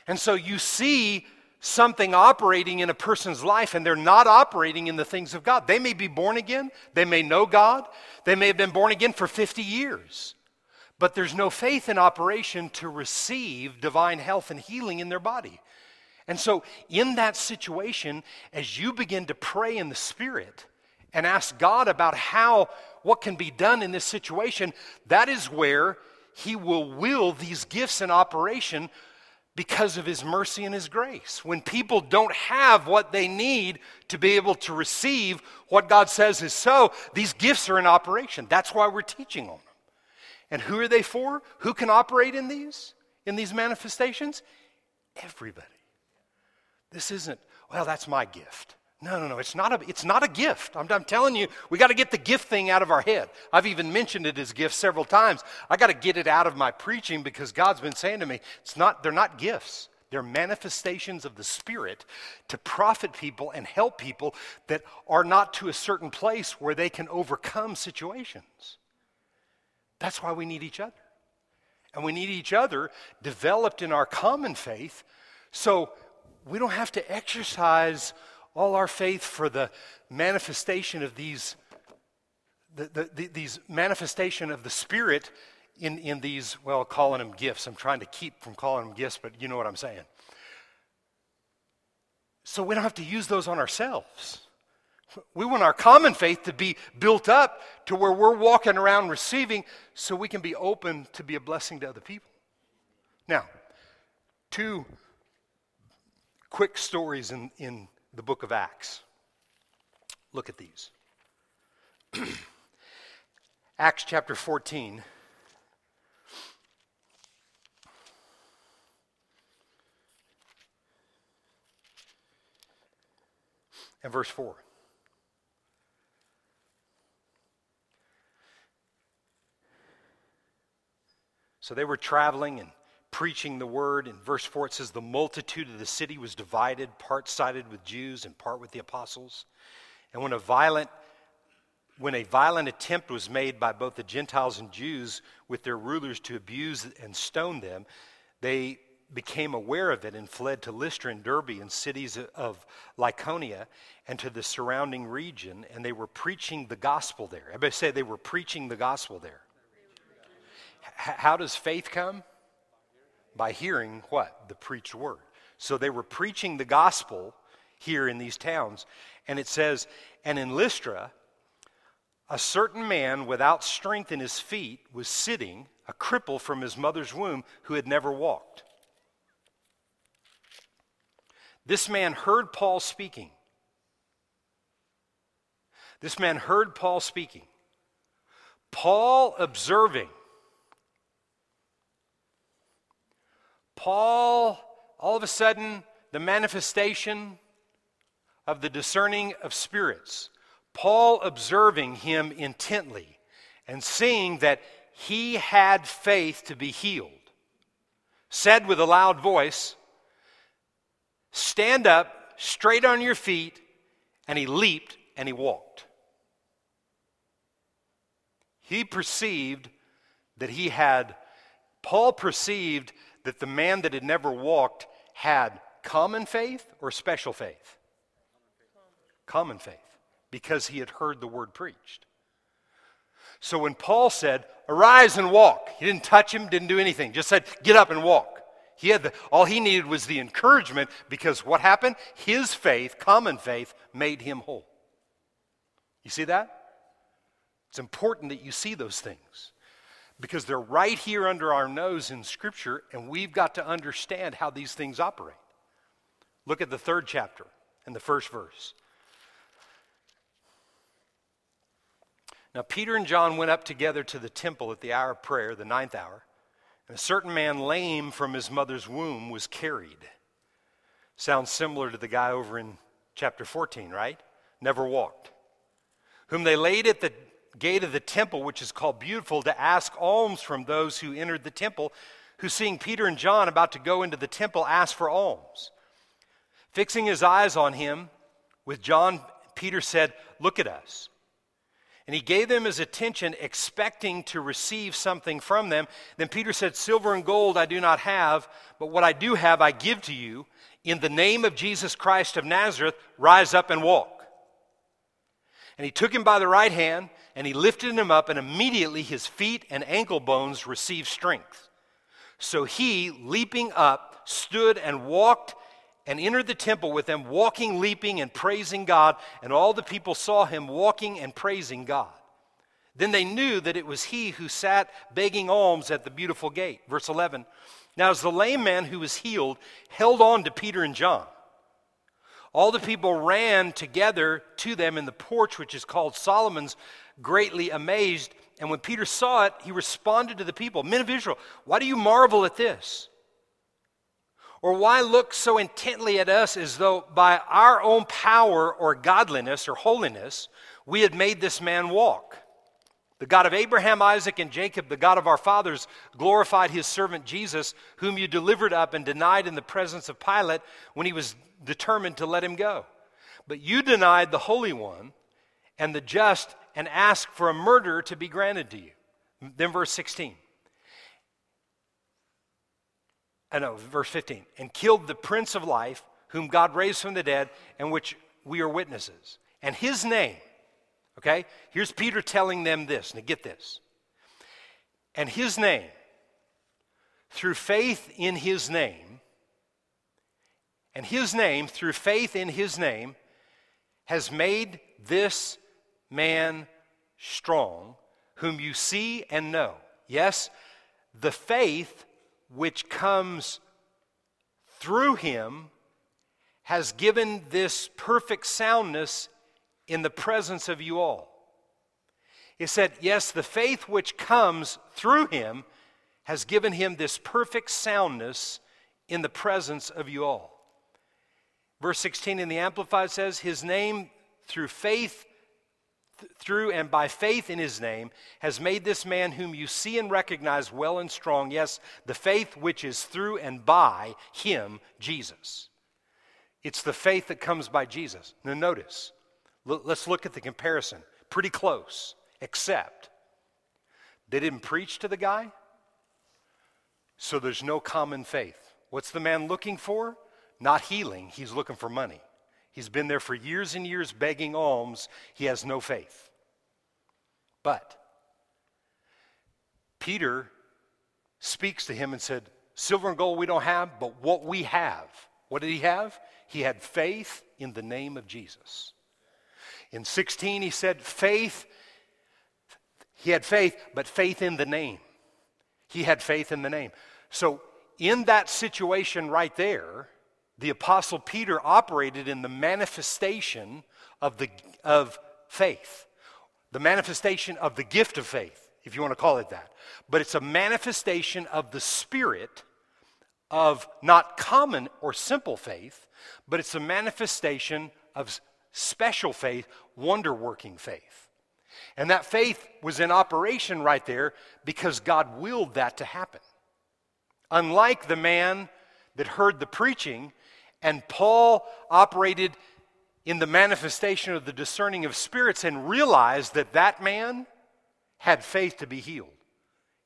[0.06, 1.26] And so you see
[1.60, 5.66] something operating in a person's life and they're not operating in the things of God.
[5.66, 7.86] They may be born again, they may know God,
[8.24, 10.34] they may have been born again for 50 years,
[10.98, 15.60] but there's no faith in operation to receive divine health and healing in their body.
[16.26, 20.66] And so, in that situation, as you begin to pray in the Spirit
[21.12, 22.68] and ask God about how,
[23.02, 24.72] what can be done in this situation,
[25.06, 25.98] that is where
[26.34, 28.88] He will will these gifts in operation
[29.56, 31.44] because of his mercy and his grace.
[31.44, 36.42] When people don't have what they need to be able to receive what God says
[36.42, 38.46] is so, these gifts are in operation.
[38.48, 39.60] That's why we're teaching on them.
[40.50, 41.42] And who are they for?
[41.58, 42.94] Who can operate in these
[43.26, 44.42] in these manifestations?
[45.16, 45.66] Everybody.
[46.94, 47.40] This isn't,
[47.72, 48.76] well, that's my gift.
[49.02, 49.38] No, no, no.
[49.38, 50.76] It's not a, it's not a gift.
[50.76, 53.28] I'm, I'm telling you, we got to get the gift thing out of our head.
[53.52, 55.42] I've even mentioned it as gifts several times.
[55.68, 58.38] I got to get it out of my preaching because God's been saying to me,
[58.62, 59.88] it's not, they're not gifts.
[60.10, 62.04] They're manifestations of the Spirit
[62.46, 64.36] to profit people and help people
[64.68, 68.78] that are not to a certain place where they can overcome situations.
[69.98, 70.92] That's why we need each other.
[71.92, 75.02] And we need each other developed in our common faith
[75.54, 75.90] so
[76.46, 78.12] we don't have to exercise
[78.54, 79.70] all our faith for the
[80.10, 81.56] manifestation of these,
[82.76, 85.30] the, the, the, these manifestation of the Spirit
[85.80, 87.66] in, in these, well, calling them gifts.
[87.66, 90.02] I'm trying to keep from calling them gifts, but you know what I'm saying.
[92.44, 94.40] So we don't have to use those on ourselves.
[95.34, 99.64] We want our common faith to be built up to where we're walking around receiving
[99.94, 102.28] so we can be open to be a blessing to other people.
[103.28, 103.44] Now,
[104.50, 104.84] two
[106.54, 109.00] quick stories in, in the book of Acts.
[110.32, 110.90] Look at these.
[113.80, 115.02] Acts chapter 14.
[124.04, 124.54] And verse 4.
[131.58, 132.70] So they were traveling and
[133.14, 134.08] preaching the word.
[134.08, 137.84] In verse 4, it says, The multitude of the city was divided, part sided with
[137.84, 139.44] Jews and part with the apostles.
[140.12, 140.90] And when a violent
[142.00, 146.18] when a violent attempt was made by both the Gentiles and Jews with their rulers
[146.20, 147.86] to abuse and stone them,
[148.40, 148.80] they
[149.12, 152.66] became aware of it and fled to Lystra and Derbe and cities of
[152.98, 153.66] Lycaonia
[154.08, 157.44] and to the surrounding region, and they were preaching the gospel there.
[157.46, 159.42] Everybody say they were preaching the gospel there.
[160.96, 162.24] How does faith come?
[163.36, 164.48] By hearing what?
[164.48, 165.18] The preached word.
[165.58, 167.34] So they were preaching the gospel
[167.78, 168.86] here in these towns.
[169.26, 169.86] And it says,
[170.24, 171.12] and in Lystra,
[172.28, 177.14] a certain man without strength in his feet was sitting, a cripple from his mother's
[177.14, 178.62] womb, who had never walked.
[181.66, 183.30] This man heard Paul speaking.
[186.00, 187.46] This man heard Paul speaking.
[188.70, 190.08] Paul observing.
[193.76, 194.58] Paul,
[194.98, 197.38] all of a sudden, the manifestation
[198.46, 200.30] of the discerning of spirits.
[200.72, 203.18] Paul observing him intently
[203.66, 204.60] and seeing that
[204.92, 207.10] he had faith to be healed,
[208.28, 209.76] said with a loud voice,
[211.32, 213.60] Stand up, straight on your feet.
[214.26, 215.86] And he leaped and he walked.
[218.62, 219.68] He perceived
[220.38, 221.14] that he had,
[221.82, 222.92] Paul perceived
[223.24, 227.78] that the man that had never walked had common faith or special faith?
[229.26, 229.98] Common faith,
[230.30, 232.06] because he had heard the word preached.
[233.40, 237.28] So when Paul said, Arise and walk, he didn't touch him, didn't do anything, just
[237.28, 238.40] said, Get up and walk.
[238.76, 241.96] He had the, all he needed was the encouragement because what happened?
[242.14, 244.66] His faith, common faith, made him whole.
[246.02, 246.64] You see that?
[247.70, 249.52] It's important that you see those things
[250.20, 254.50] because they're right here under our nose in Scripture, and we've got to understand how
[254.50, 255.36] these things operate.
[256.46, 257.46] Look at the third chapter
[257.86, 258.74] and the first verse.
[262.54, 265.56] Now, Peter and John went up together to the temple at the hour of prayer,
[265.56, 266.24] the ninth hour.
[266.86, 269.98] And a certain man, lame from his mother's womb, was carried.
[271.16, 272.78] Sounds similar to the guy over in
[273.14, 274.20] chapter 14, right?
[274.60, 275.32] Never walked.
[276.28, 277.12] Whom they laid at the
[277.58, 281.44] gate of the temple, which is called Beautiful, to ask alms from those who entered
[281.44, 281.92] the temple,
[282.38, 285.70] who, seeing Peter and John about to go into the temple, asked for alms.
[286.72, 288.10] Fixing his eyes on him,
[288.66, 289.20] with John,
[289.54, 291.08] Peter said, Look at us.
[292.06, 295.86] And he gave them his attention, expecting to receive something from them.
[296.18, 298.46] Then Peter said, Silver and gold I do not have,
[298.78, 300.44] but what I do have I give to you.
[300.84, 304.10] In the name of Jesus Christ of Nazareth, rise up and walk.
[305.78, 309.02] And he took him by the right hand, and he lifted him up, and immediately
[309.02, 311.68] his feet and ankle bones received strength.
[312.38, 315.54] So he, leaping up, stood and walked
[316.06, 319.16] and entered the temple with them, walking, leaping, and praising God.
[319.42, 322.12] And all the people saw him walking and praising God.
[322.96, 326.80] Then they knew that it was he who sat begging alms at the beautiful gate.
[326.88, 327.46] Verse 11.
[327.96, 329.58] Now, as the lame man who was healed
[329.88, 331.26] held on to Peter and John,
[332.54, 336.76] all the people ran together to them in the porch, which is called Solomon's,
[337.20, 338.32] greatly amazed.
[338.60, 341.86] And when Peter saw it, he responded to the people Men of Israel, why do
[341.86, 343.08] you marvel at this?
[344.62, 349.68] Or why look so intently at us as though by our own power or godliness
[349.68, 350.48] or holiness
[350.86, 352.38] we had made this man walk?
[353.18, 355.86] The God of Abraham, Isaac, and Jacob, the God of our fathers,
[356.16, 360.60] glorified his servant Jesus, whom you delivered up and denied in the presence of Pilate
[360.94, 361.34] when he was
[361.64, 362.86] determined to let him go.
[363.46, 365.12] But you denied the Holy One
[365.78, 368.90] and the just and asked for a murderer to be granted to you.
[369.56, 370.32] Then, verse 16.
[370.32, 370.34] Uh,
[373.52, 377.22] I know, verse 15, and killed the Prince of Life, whom God raised from the
[377.22, 379.38] dead, and which we are witnesses.
[379.62, 380.36] And his name,
[381.18, 383.14] okay, here's Peter telling them this.
[383.14, 383.80] Now get this.
[385.14, 385.88] And his name,
[387.30, 389.20] through faith in his name,
[390.94, 393.16] and his name, through faith in his name,
[394.04, 395.58] has made this
[396.10, 396.66] man
[397.18, 397.96] strong,
[398.36, 399.74] whom you see and know.
[400.06, 400.50] Yes,
[401.18, 402.04] the faith
[402.48, 403.60] which comes
[404.78, 405.70] through him
[406.62, 409.28] has given this perfect soundness
[409.86, 411.28] in the presence of you all.
[412.58, 415.64] He said, Yes, the faith which comes through him
[416.24, 418.60] has given him this perfect soundness
[419.08, 420.53] in the presence of you all.
[421.80, 424.10] Verse 16 in the Amplified says, His name
[424.46, 425.24] through faith,
[426.18, 428.10] th- through and by faith in his name,
[428.40, 431.50] has made this man whom you see and recognize well and strong.
[431.50, 435.68] Yes, the faith which is through and by him, Jesus.
[436.62, 438.34] It's the faith that comes by Jesus.
[438.44, 439.12] Now, notice,
[439.68, 441.02] l- let's look at the comparison.
[441.28, 443.10] Pretty close, except
[444.28, 445.52] they didn't preach to the guy,
[447.16, 448.74] so there's no common faith.
[448.90, 450.16] What's the man looking for?
[450.60, 452.20] Not healing, he's looking for money.
[452.72, 455.08] He's been there for years and years begging alms.
[455.34, 456.30] He has no faith.
[457.62, 457.96] But
[460.00, 460.50] Peter
[461.38, 465.08] speaks to him and said, Silver and gold we don't have, but what we have.
[465.48, 466.18] What did he have?
[466.48, 468.92] He had faith in the name of Jesus.
[469.92, 471.66] In 16, he said, Faith,
[473.14, 474.98] he had faith, but faith in the name.
[475.86, 476.90] He had faith in the name.
[477.30, 477.60] So,
[477.98, 480.08] in that situation right there,
[480.58, 483.82] the Apostle Peter operated in the manifestation
[484.22, 484.48] of, the,
[484.82, 486.06] of faith,
[486.72, 489.72] the manifestation of the gift of faith, if you want to call it that.
[490.08, 492.62] But it's a manifestation of the Spirit
[493.50, 496.06] of not common or simple faith,
[496.48, 498.40] but it's a manifestation of
[498.72, 501.28] special faith, wonder working faith.
[501.96, 504.34] And that faith was in operation right there
[504.64, 506.40] because God willed that to happen.
[507.50, 508.68] Unlike the man
[509.16, 510.32] that heard the preaching
[510.84, 512.52] and Paul operated
[513.24, 517.46] in the manifestation of the discerning of spirits and realized that that man
[518.18, 519.30] had faith to be healed.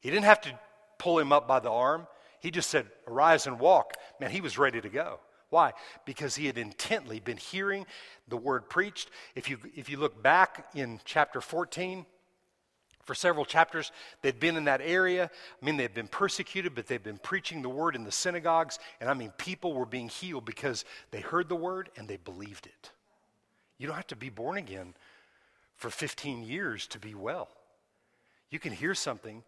[0.00, 0.58] He didn't have to
[0.98, 2.06] pull him up by the arm.
[2.40, 3.94] He just said, Arise and walk.
[4.20, 5.18] Man, he was ready to go.
[5.50, 5.72] Why?
[6.04, 7.84] Because he had intently been hearing
[8.28, 9.10] the word preached.
[9.34, 12.06] If you, if you look back in chapter 14,
[13.08, 13.90] for several chapters.
[14.20, 15.30] They'd been in that area.
[15.32, 18.78] I mean, they'd been persecuted, but they'd been preaching the word in the synagogues.
[19.00, 22.66] And I mean, people were being healed because they heard the word and they believed
[22.66, 22.90] it.
[23.78, 24.92] You don't have to be born again
[25.74, 27.48] for 15 years to be well.
[28.50, 29.42] You can hear something.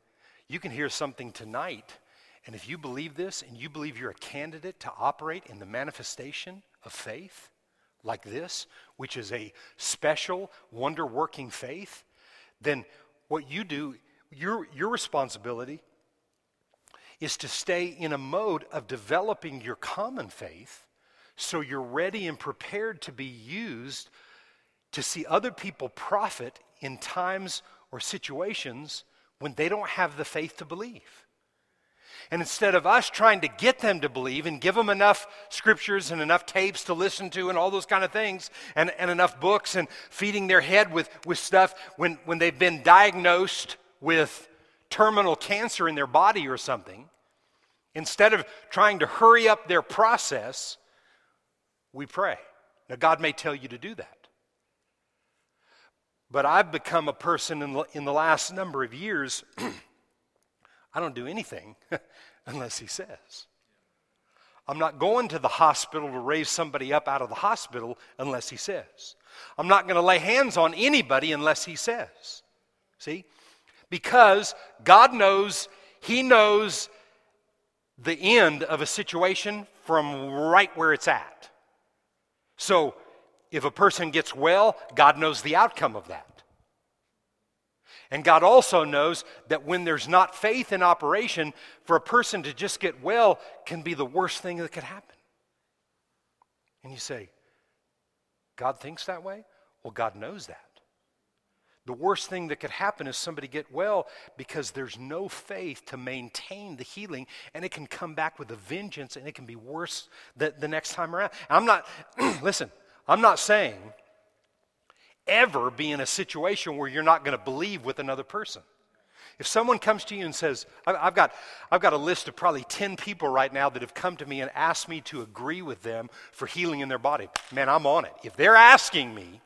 [0.48, 1.98] You can hear something tonight.
[2.46, 5.66] And if you believe this and you believe you're a candidate to operate in the
[5.66, 7.50] manifestation of faith
[8.04, 12.04] like this, which is a special, wonder working faith,
[12.60, 12.84] then
[13.30, 13.94] what you do,
[14.32, 15.80] your, your responsibility
[17.20, 20.84] is to stay in a mode of developing your common faith
[21.36, 24.10] so you're ready and prepared to be used
[24.90, 27.62] to see other people profit in times
[27.92, 29.04] or situations
[29.38, 31.26] when they don't have the faith to believe.
[32.30, 36.10] And instead of us trying to get them to believe and give them enough scriptures
[36.10, 39.40] and enough tapes to listen to and all those kind of things and, and enough
[39.40, 44.48] books and feeding their head with, with stuff when, when they've been diagnosed with
[44.90, 47.08] terminal cancer in their body or something,
[47.94, 50.76] instead of trying to hurry up their process,
[51.92, 52.36] we pray.
[52.88, 54.20] Now, God may tell you to do that.
[56.30, 59.42] But I've become a person in the, in the last number of years
[60.92, 61.76] I don't do anything
[62.46, 63.46] unless he says.
[64.66, 68.48] I'm not going to the hospital to raise somebody up out of the hospital unless
[68.50, 69.16] he says.
[69.58, 72.42] I'm not going to lay hands on anybody unless he says.
[72.98, 73.24] See?
[73.88, 75.68] Because God knows,
[76.00, 76.88] he knows
[77.98, 81.50] the end of a situation from right where it's at.
[82.56, 82.94] So,
[83.50, 86.26] if a person gets well, God knows the outcome of that.
[88.10, 91.52] And God also knows that when there's not faith in operation,
[91.84, 95.14] for a person to just get well can be the worst thing that could happen.
[96.82, 97.30] And you say,
[98.56, 99.44] God thinks that way?
[99.84, 100.58] Well, God knows that.
[101.86, 104.06] The worst thing that could happen is somebody get well
[104.36, 108.56] because there's no faith to maintain the healing, and it can come back with a
[108.56, 111.30] vengeance, and it can be worse the, the next time around.
[111.48, 111.86] I'm not,
[112.42, 112.70] listen,
[113.08, 113.78] I'm not saying
[115.30, 118.62] ever be in a situation where you're not going to believe with another person.
[119.38, 121.32] If someone comes to you and says, I've got,
[121.72, 124.42] I've got a list of probably 10 people right now that have come to me
[124.42, 128.04] and asked me to agree with them for healing in their body, man, I'm on
[128.04, 128.12] it.
[128.22, 129.40] If they're asking me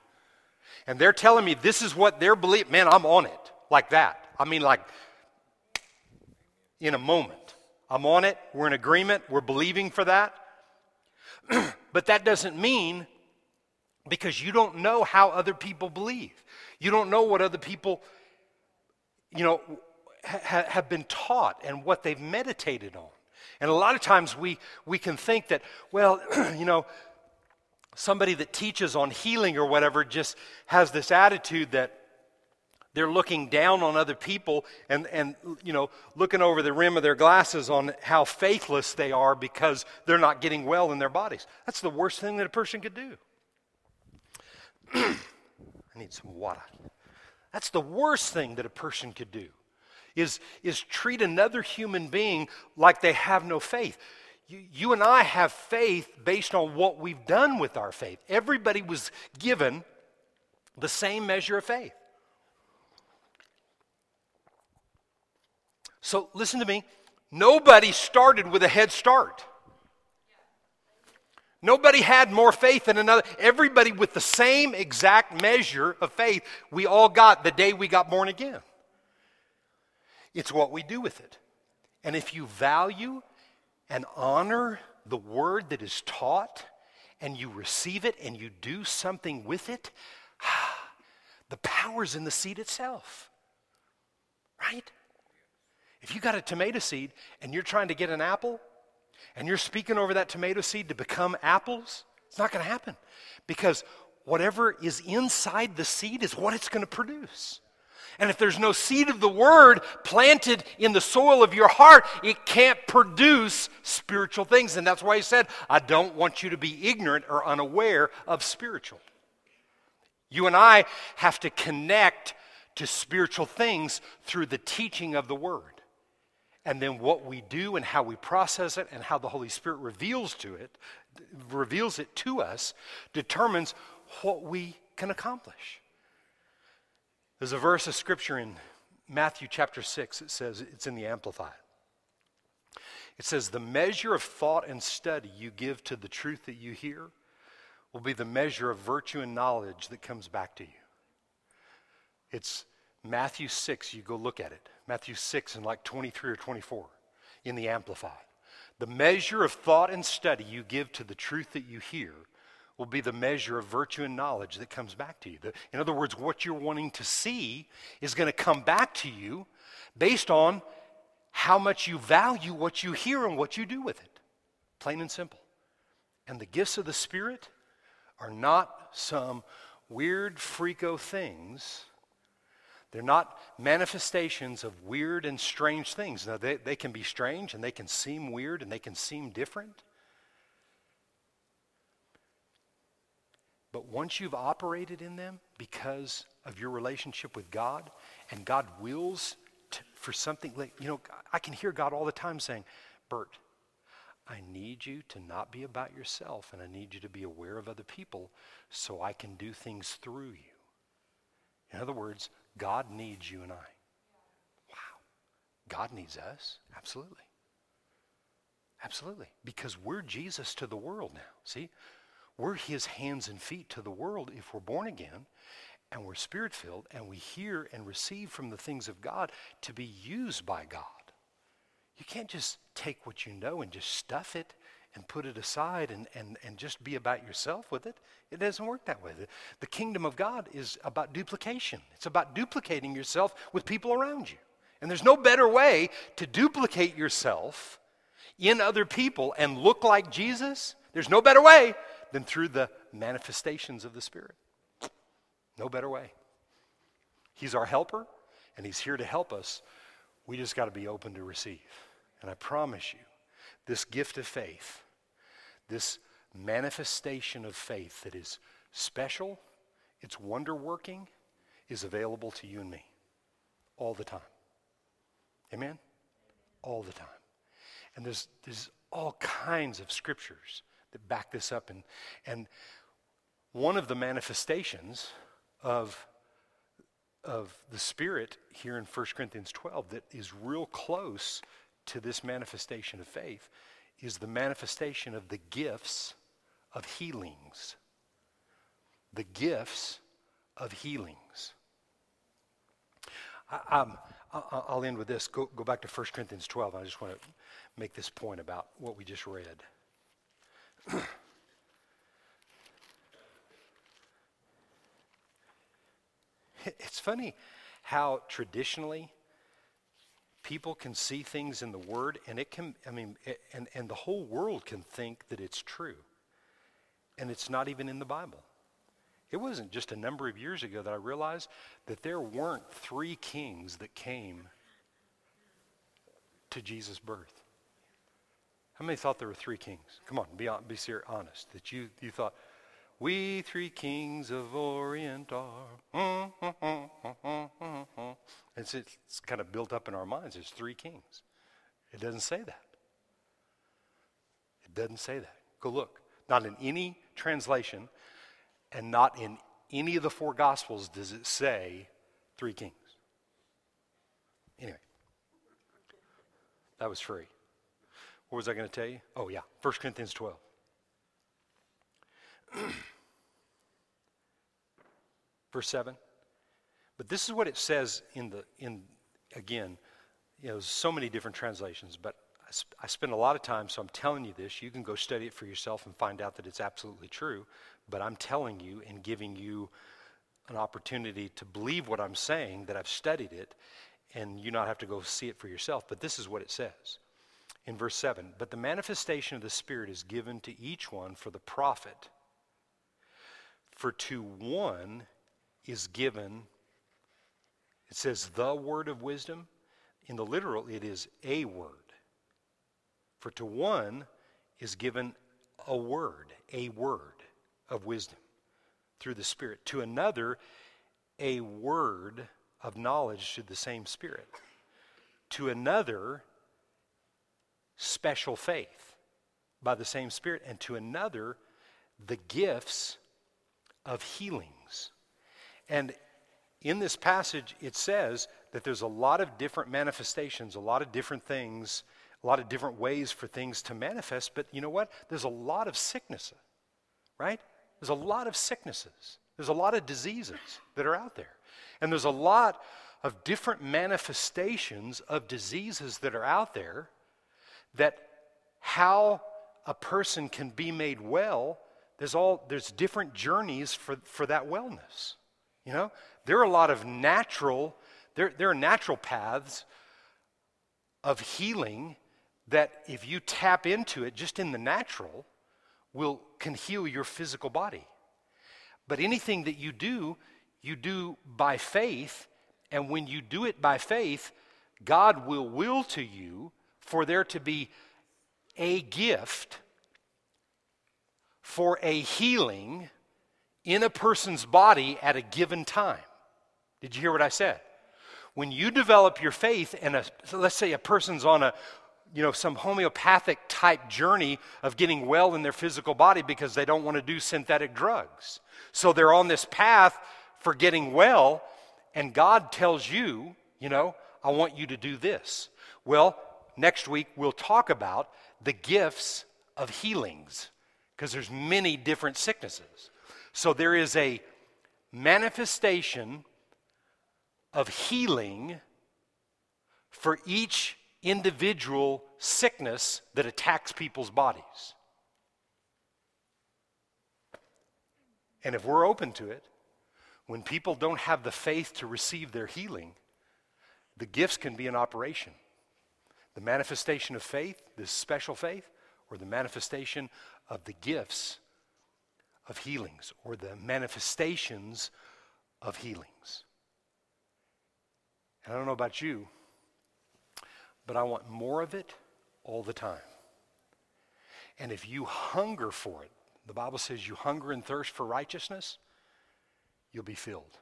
[0.89, 4.25] and they're telling me this is what they're believing, man, I'm on it like that.
[4.37, 4.81] I mean, like
[6.81, 7.55] in a moment.
[7.89, 8.37] I'm on it.
[8.53, 9.23] We're in agreement.
[9.29, 10.35] We're believing for that.
[11.93, 13.07] but that doesn't mean
[14.09, 16.33] because you don't know how other people believe.
[16.79, 18.03] You don't know what other people,
[19.35, 19.61] you know,
[20.25, 23.09] ha- have been taught and what they've meditated on.
[23.61, 26.21] And a lot of times we, we can think that, well,
[26.59, 26.87] you know,
[27.95, 30.37] somebody that teaches on healing or whatever just
[30.67, 31.93] has this attitude that
[32.93, 37.03] they're looking down on other people and, and you know looking over the rim of
[37.03, 41.47] their glasses on how faithless they are because they're not getting well in their bodies
[41.67, 43.17] that's the worst thing that a person could do
[44.95, 46.63] I need some water.
[47.53, 49.49] That's the worst thing that a person could do.
[50.17, 53.99] Is, is treat another human being like they have no faith.
[54.47, 58.19] You, you and I have faith based on what we've done with our faith.
[58.29, 59.83] Everybody was given
[60.79, 61.93] the same measure of faith.
[66.01, 66.85] So listen to me.
[67.33, 69.45] Nobody started with a head start.
[71.65, 73.23] Nobody had more faith than another.
[73.39, 78.11] Everybody with the same exact measure of faith we all got the day we got
[78.11, 78.61] born again.
[80.35, 81.39] It's what we do with it.
[82.05, 83.23] And if you value
[83.89, 86.67] and honor the word that is taught
[87.19, 89.91] and you receive it and you do something with it,
[91.49, 93.31] the power's in the seed itself.
[94.61, 94.93] Right?
[96.03, 98.61] If you got a tomato seed and you're trying to get an apple
[99.37, 102.97] and you're speaking over that tomato seed to become apples, it's not going to happen
[103.47, 103.85] because
[104.25, 107.61] whatever is inside the seed is what it's going to produce.
[108.19, 112.07] And if there's no seed of the word planted in the soil of your heart,
[112.23, 114.77] it can't produce spiritual things.
[114.77, 118.43] And that's why he said, I don't want you to be ignorant or unaware of
[118.43, 119.01] spiritual.
[120.31, 120.85] You and I
[121.17, 122.35] have to connect
[122.77, 125.74] to spiritual things through the teaching of the word.
[126.65, 129.77] And then what we do and how we process it and how the Holy Spirit
[129.77, 130.79] reveals to it,
[131.51, 132.73] reveals it to us,
[133.13, 133.75] determines
[134.23, 135.81] what we can accomplish.
[137.39, 138.55] There's a verse of scripture in
[139.09, 140.23] Matthew chapter 6.
[140.23, 141.53] It says, it's in the Amplified.
[143.19, 146.73] It says, The measure of thought and study you give to the truth that you
[146.73, 147.11] hear
[147.93, 150.71] will be the measure of virtue and knowledge that comes back to you.
[152.31, 152.65] It's
[153.05, 154.69] Matthew 6, you go look at it.
[154.89, 156.87] Matthew 6 and like 23 or 24
[157.45, 158.13] in the Amplified.
[158.79, 162.13] The measure of thought and study you give to the truth that you hear
[162.77, 165.39] will be the measure of virtue and knowledge that comes back to you.
[165.41, 167.69] The, in other words, what you're wanting to see
[168.01, 169.47] is going to come back to you
[169.97, 170.61] based on
[171.31, 174.21] how much you value what you hear and what you do with it.
[174.81, 175.41] Plain and simple.
[176.27, 177.49] And the gifts of the Spirit
[178.19, 179.43] are not some
[179.89, 181.85] weird, freako things.
[182.95, 186.29] They're not manifestations of weird and strange things.
[186.29, 189.31] Now, they, they can be strange and they can seem weird and they can seem
[189.31, 189.83] different.
[193.73, 197.91] But once you've operated in them because of your relationship with God,
[198.31, 199.35] and God wills
[199.73, 201.01] to, for something, like, you know,
[201.33, 202.63] I can hear God all the time saying,
[203.09, 203.39] Bert,
[204.29, 207.59] I need you to not be about yourself, and I need you to be aware
[207.59, 208.31] of other people
[208.71, 210.55] so I can do things through you.
[211.73, 213.67] In other words, God needs you and I.
[214.71, 215.01] Wow.
[215.69, 216.59] God needs us.
[216.77, 217.17] Absolutely.
[218.83, 219.29] Absolutely.
[219.45, 221.21] Because we're Jesus to the world now.
[221.45, 221.71] See?
[222.37, 225.27] We're his hands and feet to the world if we're born again
[225.93, 229.31] and we're spirit filled and we hear and receive from the things of God
[229.63, 230.83] to be used by God.
[231.97, 234.55] You can't just take what you know and just stuff it
[234.95, 237.97] and put it aside and, and, and just be about yourself with it.
[238.31, 239.13] It doesn't work that way.
[239.19, 239.27] The,
[239.61, 244.39] the kingdom of God is about duplication, it's about duplicating yourself with people around you.
[244.81, 247.79] And there's no better way to duplicate yourself
[248.39, 250.75] in other people and look like Jesus.
[250.93, 251.75] There's no better way
[252.13, 254.35] than through the manifestations of the Spirit.
[255.59, 256.13] No better way.
[257.35, 258.07] He's our helper,
[258.57, 259.63] and He's here to help us.
[260.27, 261.61] We just got to be open to receive.
[262.23, 263.01] And I promise you,
[263.67, 264.84] this gift of faith,
[265.69, 265.99] this
[266.35, 268.39] manifestation of faith that is
[268.73, 269.39] special,
[270.01, 271.09] it's wonder working,
[271.69, 272.85] is available to you and me
[273.77, 274.21] all the time.
[275.53, 275.79] Amen?
[276.63, 277.07] All the time.
[277.97, 280.63] And there's, there's all kinds of scriptures
[280.93, 281.71] that back this up.
[281.71, 281.83] And,
[282.27, 282.47] and
[283.53, 285.09] one of the manifestations
[285.63, 286.07] of,
[287.23, 291.41] of the Spirit here in 1 Corinthians 12 that is real close
[291.87, 293.49] to this manifestation of faith
[294.01, 296.15] is the manifestation of the gifts
[296.73, 297.77] of healings.
[299.13, 300.01] The gifts
[300.57, 301.55] of healings.
[303.51, 303.99] I, um,
[304.33, 305.29] I'll end with this.
[305.29, 306.75] Go, go back to 1 Corinthians 12.
[306.75, 307.21] I just want to
[307.79, 309.63] make this point about what we just read.
[316.65, 317.35] it's funny
[317.83, 319.11] how traditionally
[320.45, 323.89] people can see things in the Word, and it can, I mean, it, and, and
[323.89, 325.97] the whole world can think that it's true.
[327.19, 328.43] And it's not even in the Bible.
[329.33, 331.49] It wasn't just a number of years ago that I realized
[331.87, 334.49] that there weren't three kings that came
[336.51, 337.43] to Jesus' birth.
[338.75, 340.01] How many thought there were three kings?
[340.07, 340.77] Come on, be, be
[341.09, 341.51] honest.
[341.53, 342.35] That you, you thought,
[343.01, 345.67] We three kings of Orient are.
[348.57, 350.37] It's, it's kind of built up in our minds.
[350.37, 351.23] There's three kings.
[351.93, 352.61] It doesn't say that.
[354.65, 355.35] It doesn't say that.
[355.61, 356.01] Go look.
[356.29, 357.89] Not in any translation
[358.73, 359.39] and not in
[359.73, 361.89] any of the four Gospels does it say
[362.39, 362.73] three kings.
[364.61, 364.79] Anyway,
[366.79, 367.27] that was free.
[368.29, 369.01] What was I going to tell you?
[369.17, 370.37] Oh, yeah, 1 Corinthians 12.
[375.53, 375.95] Verse 7.
[376.97, 378.83] But this is what it says in the, in
[379.35, 379.77] again,
[380.41, 382.15] you know, so many different translations, but
[382.47, 384.63] I, sp- I spend a lot of time, so I'm telling you this.
[384.63, 387.47] You can go study it for yourself and find out that it's absolutely true,
[387.89, 389.71] but I'm telling you and giving you
[390.49, 393.55] an opportunity to believe what I'm saying, that I've studied it,
[394.15, 395.89] and you not have to go see it for yourself.
[395.89, 396.99] But this is what it says
[397.67, 401.31] in verse 7 But the manifestation of the Spirit is given to each one for
[401.31, 402.09] the profit.
[403.75, 405.03] For to one
[405.67, 406.45] is given,
[407.91, 409.47] it says, the word of wisdom.
[410.07, 411.71] In the literal, it is a word.
[413.21, 414.05] For to one
[414.61, 415.15] is given
[415.67, 417.23] a word, a word
[417.69, 418.19] of wisdom
[419.01, 419.65] through the Spirit.
[419.67, 420.39] To another,
[421.19, 422.29] a word
[422.63, 424.29] of knowledge through the same Spirit.
[425.31, 426.23] To another,
[427.77, 428.95] special faith
[429.63, 430.43] by the same Spirit.
[430.47, 431.39] And to another,
[432.07, 432.99] the gifts
[433.87, 434.91] of healings.
[435.69, 435.95] And
[436.63, 440.93] in this passage, it says that there's a lot of different manifestations, a lot of
[440.93, 441.83] different things,
[442.23, 444.35] a lot of different ways for things to manifest.
[444.35, 444.91] But you know what?
[445.09, 446.33] There's a lot of sickness,
[447.19, 447.41] right?
[447.81, 449.19] There's a lot of sicknesses.
[449.37, 450.39] There's a lot of diseases
[450.75, 451.35] that are out there.
[451.81, 452.63] And there's a lot
[453.03, 456.89] of different manifestations of diseases that are out there
[457.75, 457.99] that
[458.61, 459.21] how
[459.67, 461.59] a person can be made well,
[462.05, 465.15] there's all there's different journeys for, for that wellness.
[465.65, 465.91] You know,
[466.27, 467.77] there are a lot of natural,
[468.15, 469.65] there, there are natural paths
[471.03, 471.97] of healing
[472.49, 475.25] that if you tap into it just in the natural,
[475.95, 477.87] will can heal your physical body.
[478.87, 480.19] But anything that you do,
[480.61, 482.27] you do by faith,
[482.71, 484.31] and when you do it by faith,
[484.85, 487.71] God will will to you for there to be
[488.59, 489.61] a gift
[491.45, 492.89] for a healing
[493.65, 496.01] in a person's body at a given time.
[496.81, 497.61] Did you hear what I said?
[498.33, 501.53] When you develop your faith, and let's say a person's on a
[502.15, 506.65] you know some homeopathic type journey of getting well in their physical body because they
[506.65, 508.41] don't want to do synthetic drugs.
[508.73, 509.99] So they're on this path
[510.41, 511.43] for getting well,
[511.95, 515.51] and God tells you, you know, I want you to do this.
[515.85, 516.19] Well,
[516.57, 518.09] next week we'll talk about
[518.43, 519.27] the gifts
[519.59, 520.49] of healings
[520.97, 522.91] because there's many different sicknesses.
[523.33, 524.21] So there is a
[524.93, 526.25] manifestation
[527.53, 528.61] of healing
[529.91, 534.75] for each individual sickness that attacks people's bodies.
[538.43, 539.45] And if we're open to it,
[540.27, 542.93] when people don't have the faith to receive their healing,
[543.97, 545.33] the gifts can be in operation.
[546.35, 548.69] The manifestation of faith, this special faith,
[549.11, 550.09] or the manifestation
[550.49, 551.39] of the gifts
[552.47, 554.91] of healings, or the manifestations
[555.63, 556.45] of healings.
[558.45, 559.29] And I don't know about you,
[560.87, 561.95] but I want more of it
[562.45, 562.99] all the time.
[564.59, 566.11] And if you hunger for it,
[566.47, 568.79] the Bible says you hunger and thirst for righteousness,
[569.93, 570.59] you'll be filled.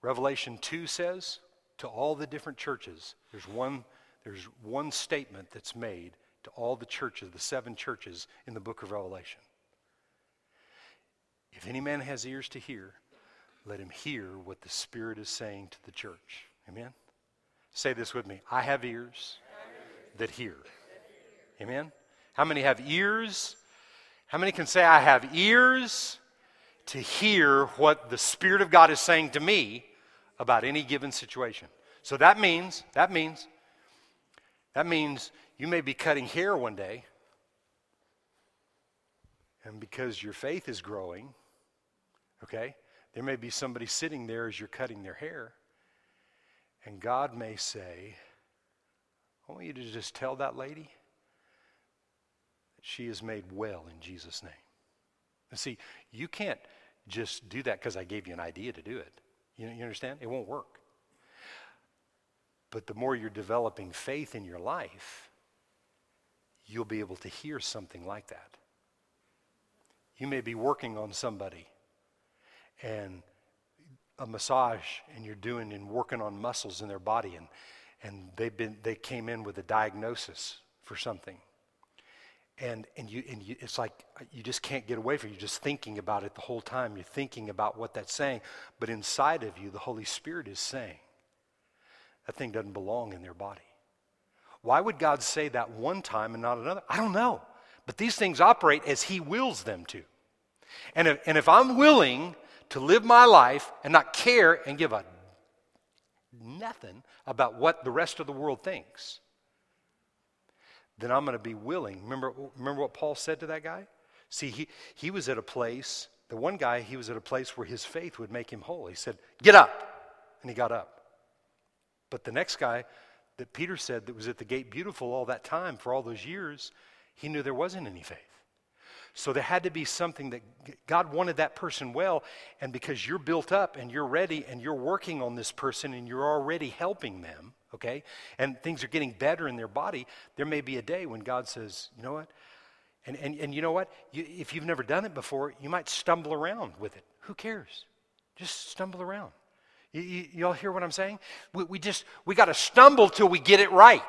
[0.00, 1.40] Revelation 2 says
[1.78, 3.84] to all the different churches, there's one
[4.24, 6.12] there's one statement that's made
[6.44, 9.40] to all the churches, the seven churches in the book of Revelation.
[11.52, 12.94] If any man has ears to hear,
[13.66, 16.46] let him hear what the Spirit is saying to the church.
[16.68, 16.92] Amen?
[17.72, 19.38] Say this with me I have ears
[20.18, 20.56] that hear.
[21.60, 21.92] Amen?
[22.32, 23.56] How many have ears?
[24.26, 26.18] How many can say, I have ears
[26.86, 29.84] to hear what the Spirit of God is saying to me
[30.38, 31.68] about any given situation?
[32.02, 33.46] So that means, that means
[34.74, 37.04] that means you may be cutting hair one day,
[39.64, 41.34] and because your faith is growing,
[42.42, 42.74] okay,
[43.14, 45.52] there may be somebody sitting there as you're cutting their hair,
[46.84, 48.16] and God may say,
[49.48, 50.90] I want you to just tell that lady
[52.76, 54.52] that she is made well in Jesus' name.
[55.50, 55.78] And see,
[56.10, 56.60] you can't
[57.08, 59.12] just do that because I gave you an idea to do it.
[59.56, 60.18] You, you understand?
[60.20, 60.80] It won't work.
[62.70, 65.30] But the more you're developing faith in your life,
[66.66, 68.56] you'll be able to hear something like that.
[70.16, 71.66] You may be working on somebody
[72.82, 73.22] and
[74.18, 77.48] a massage and you're doing and working on muscles in their body and,
[78.02, 81.38] and they've been, they came in with a diagnosis for something.
[82.58, 85.32] And, and, you, and you, it's like you just can't get away from it.
[85.32, 86.96] You're just thinking about it the whole time.
[86.96, 88.42] You're thinking about what that's saying.
[88.78, 90.98] But inside of you, the Holy Spirit is saying,
[92.26, 93.60] that thing doesn't belong in their body.
[94.64, 96.82] Why would God say that one time and not another?
[96.88, 97.42] I don't know.
[97.84, 100.02] But these things operate as He wills them to.
[100.94, 102.34] And if, and if I'm willing
[102.70, 105.04] to live my life and not care and give a
[106.42, 109.20] nothing about what the rest of the world thinks,
[110.96, 112.02] then I'm going to be willing.
[112.02, 113.86] Remember, remember what Paul said to that guy?
[114.30, 117.54] See, he, he was at a place, the one guy, he was at a place
[117.54, 118.86] where his faith would make him whole.
[118.86, 119.90] He said, Get up.
[120.40, 121.02] And he got up.
[122.08, 122.84] But the next guy
[123.36, 126.24] that Peter said that was at the gate beautiful all that time for all those
[126.24, 126.70] years,
[127.14, 128.18] he knew there wasn't any faith.
[129.16, 130.42] So there had to be something that
[130.88, 132.24] God wanted that person well,
[132.60, 136.08] and because you're built up and you're ready and you're working on this person and
[136.08, 138.02] you're already helping them, okay,
[138.38, 141.46] and things are getting better in their body, there may be a day when God
[141.46, 142.28] says, you know what?
[143.06, 143.88] And, and, and you know what?
[144.12, 147.04] You, if you've never done it before, you might stumble around with it.
[147.20, 147.84] Who cares?
[148.34, 149.30] Just stumble around.
[149.94, 151.20] You, all hear what I'm saying?
[151.52, 154.02] We, we just, we got to stumble till we get it right.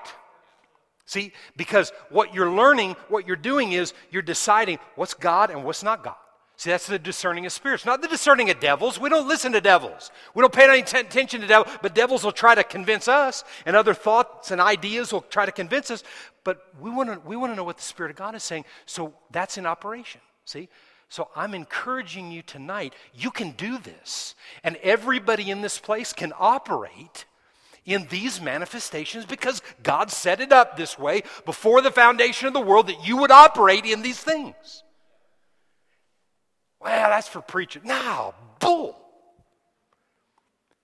[1.06, 5.84] See, because what you're learning, what you're doing is you're deciding what's God and what's
[5.84, 6.16] not God.
[6.58, 9.00] See, that's the discerning of spirits, not the discerning of devils.
[9.00, 10.10] We don't listen to devils.
[10.34, 13.44] We don't pay any t- attention to devils, but devils will try to convince us,
[13.66, 16.04] and other thoughts and ideas will try to convince us.
[16.46, 18.64] But we want to we want to know what the Spirit of God is saying.
[18.86, 20.22] So that's in operation.
[20.46, 20.70] See?
[21.16, 24.36] So I'm encouraging you tonight, you can do this.
[24.66, 27.24] And everybody in this place can operate
[27.86, 32.60] in these manifestations because God set it up this way before the foundation of the
[32.60, 34.84] world that you would operate in these things.
[36.82, 37.84] Well, that's for preaching.
[37.86, 38.98] No, bull.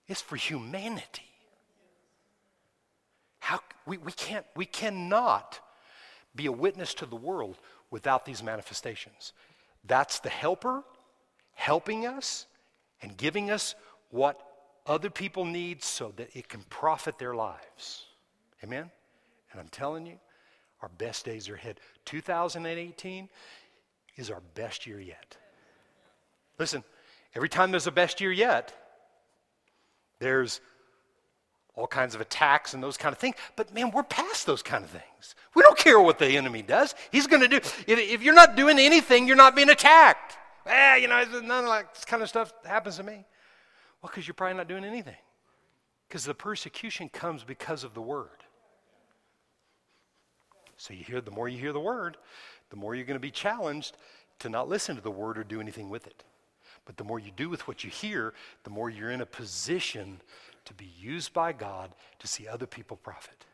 [0.07, 1.27] It's for humanity.
[3.39, 5.59] How we, we can't we cannot
[6.33, 7.57] be a witness to the world
[7.89, 9.33] without these manifestations.
[9.85, 10.83] That's the helper
[11.53, 12.47] helping us
[13.01, 13.75] and giving us
[14.09, 14.39] what
[14.85, 18.05] other people need so that it can profit their lives.
[18.63, 18.89] Amen?
[19.51, 20.19] And I'm telling you,
[20.81, 21.79] our best days are ahead.
[22.05, 23.29] 2018
[24.17, 25.37] is our best year yet.
[26.57, 26.83] Listen,
[27.35, 28.73] every time there's a best year yet,
[30.19, 30.61] there's
[31.75, 33.35] all kinds of attacks and those kind of things.
[33.55, 35.35] But man, we're past those kind of things.
[35.55, 36.95] We don't care what the enemy does.
[37.11, 37.57] He's going to do.
[37.57, 40.37] If, if, you're not doing anything, you're not being attacked.
[40.65, 43.25] Eh, you know, none of that kind of stuff happens to me.
[44.01, 45.15] Well, because you're probably not doing anything.
[46.07, 48.29] Because the persecution comes because of the word.
[50.75, 52.17] So you hear the more you hear the word,
[52.69, 53.95] the more you're going to be challenged
[54.39, 56.23] to not listen to the word or do anything with it.
[56.85, 60.19] But the more you do with what you hear, the more you're in a position
[60.65, 63.45] to be used by God to see other people profit.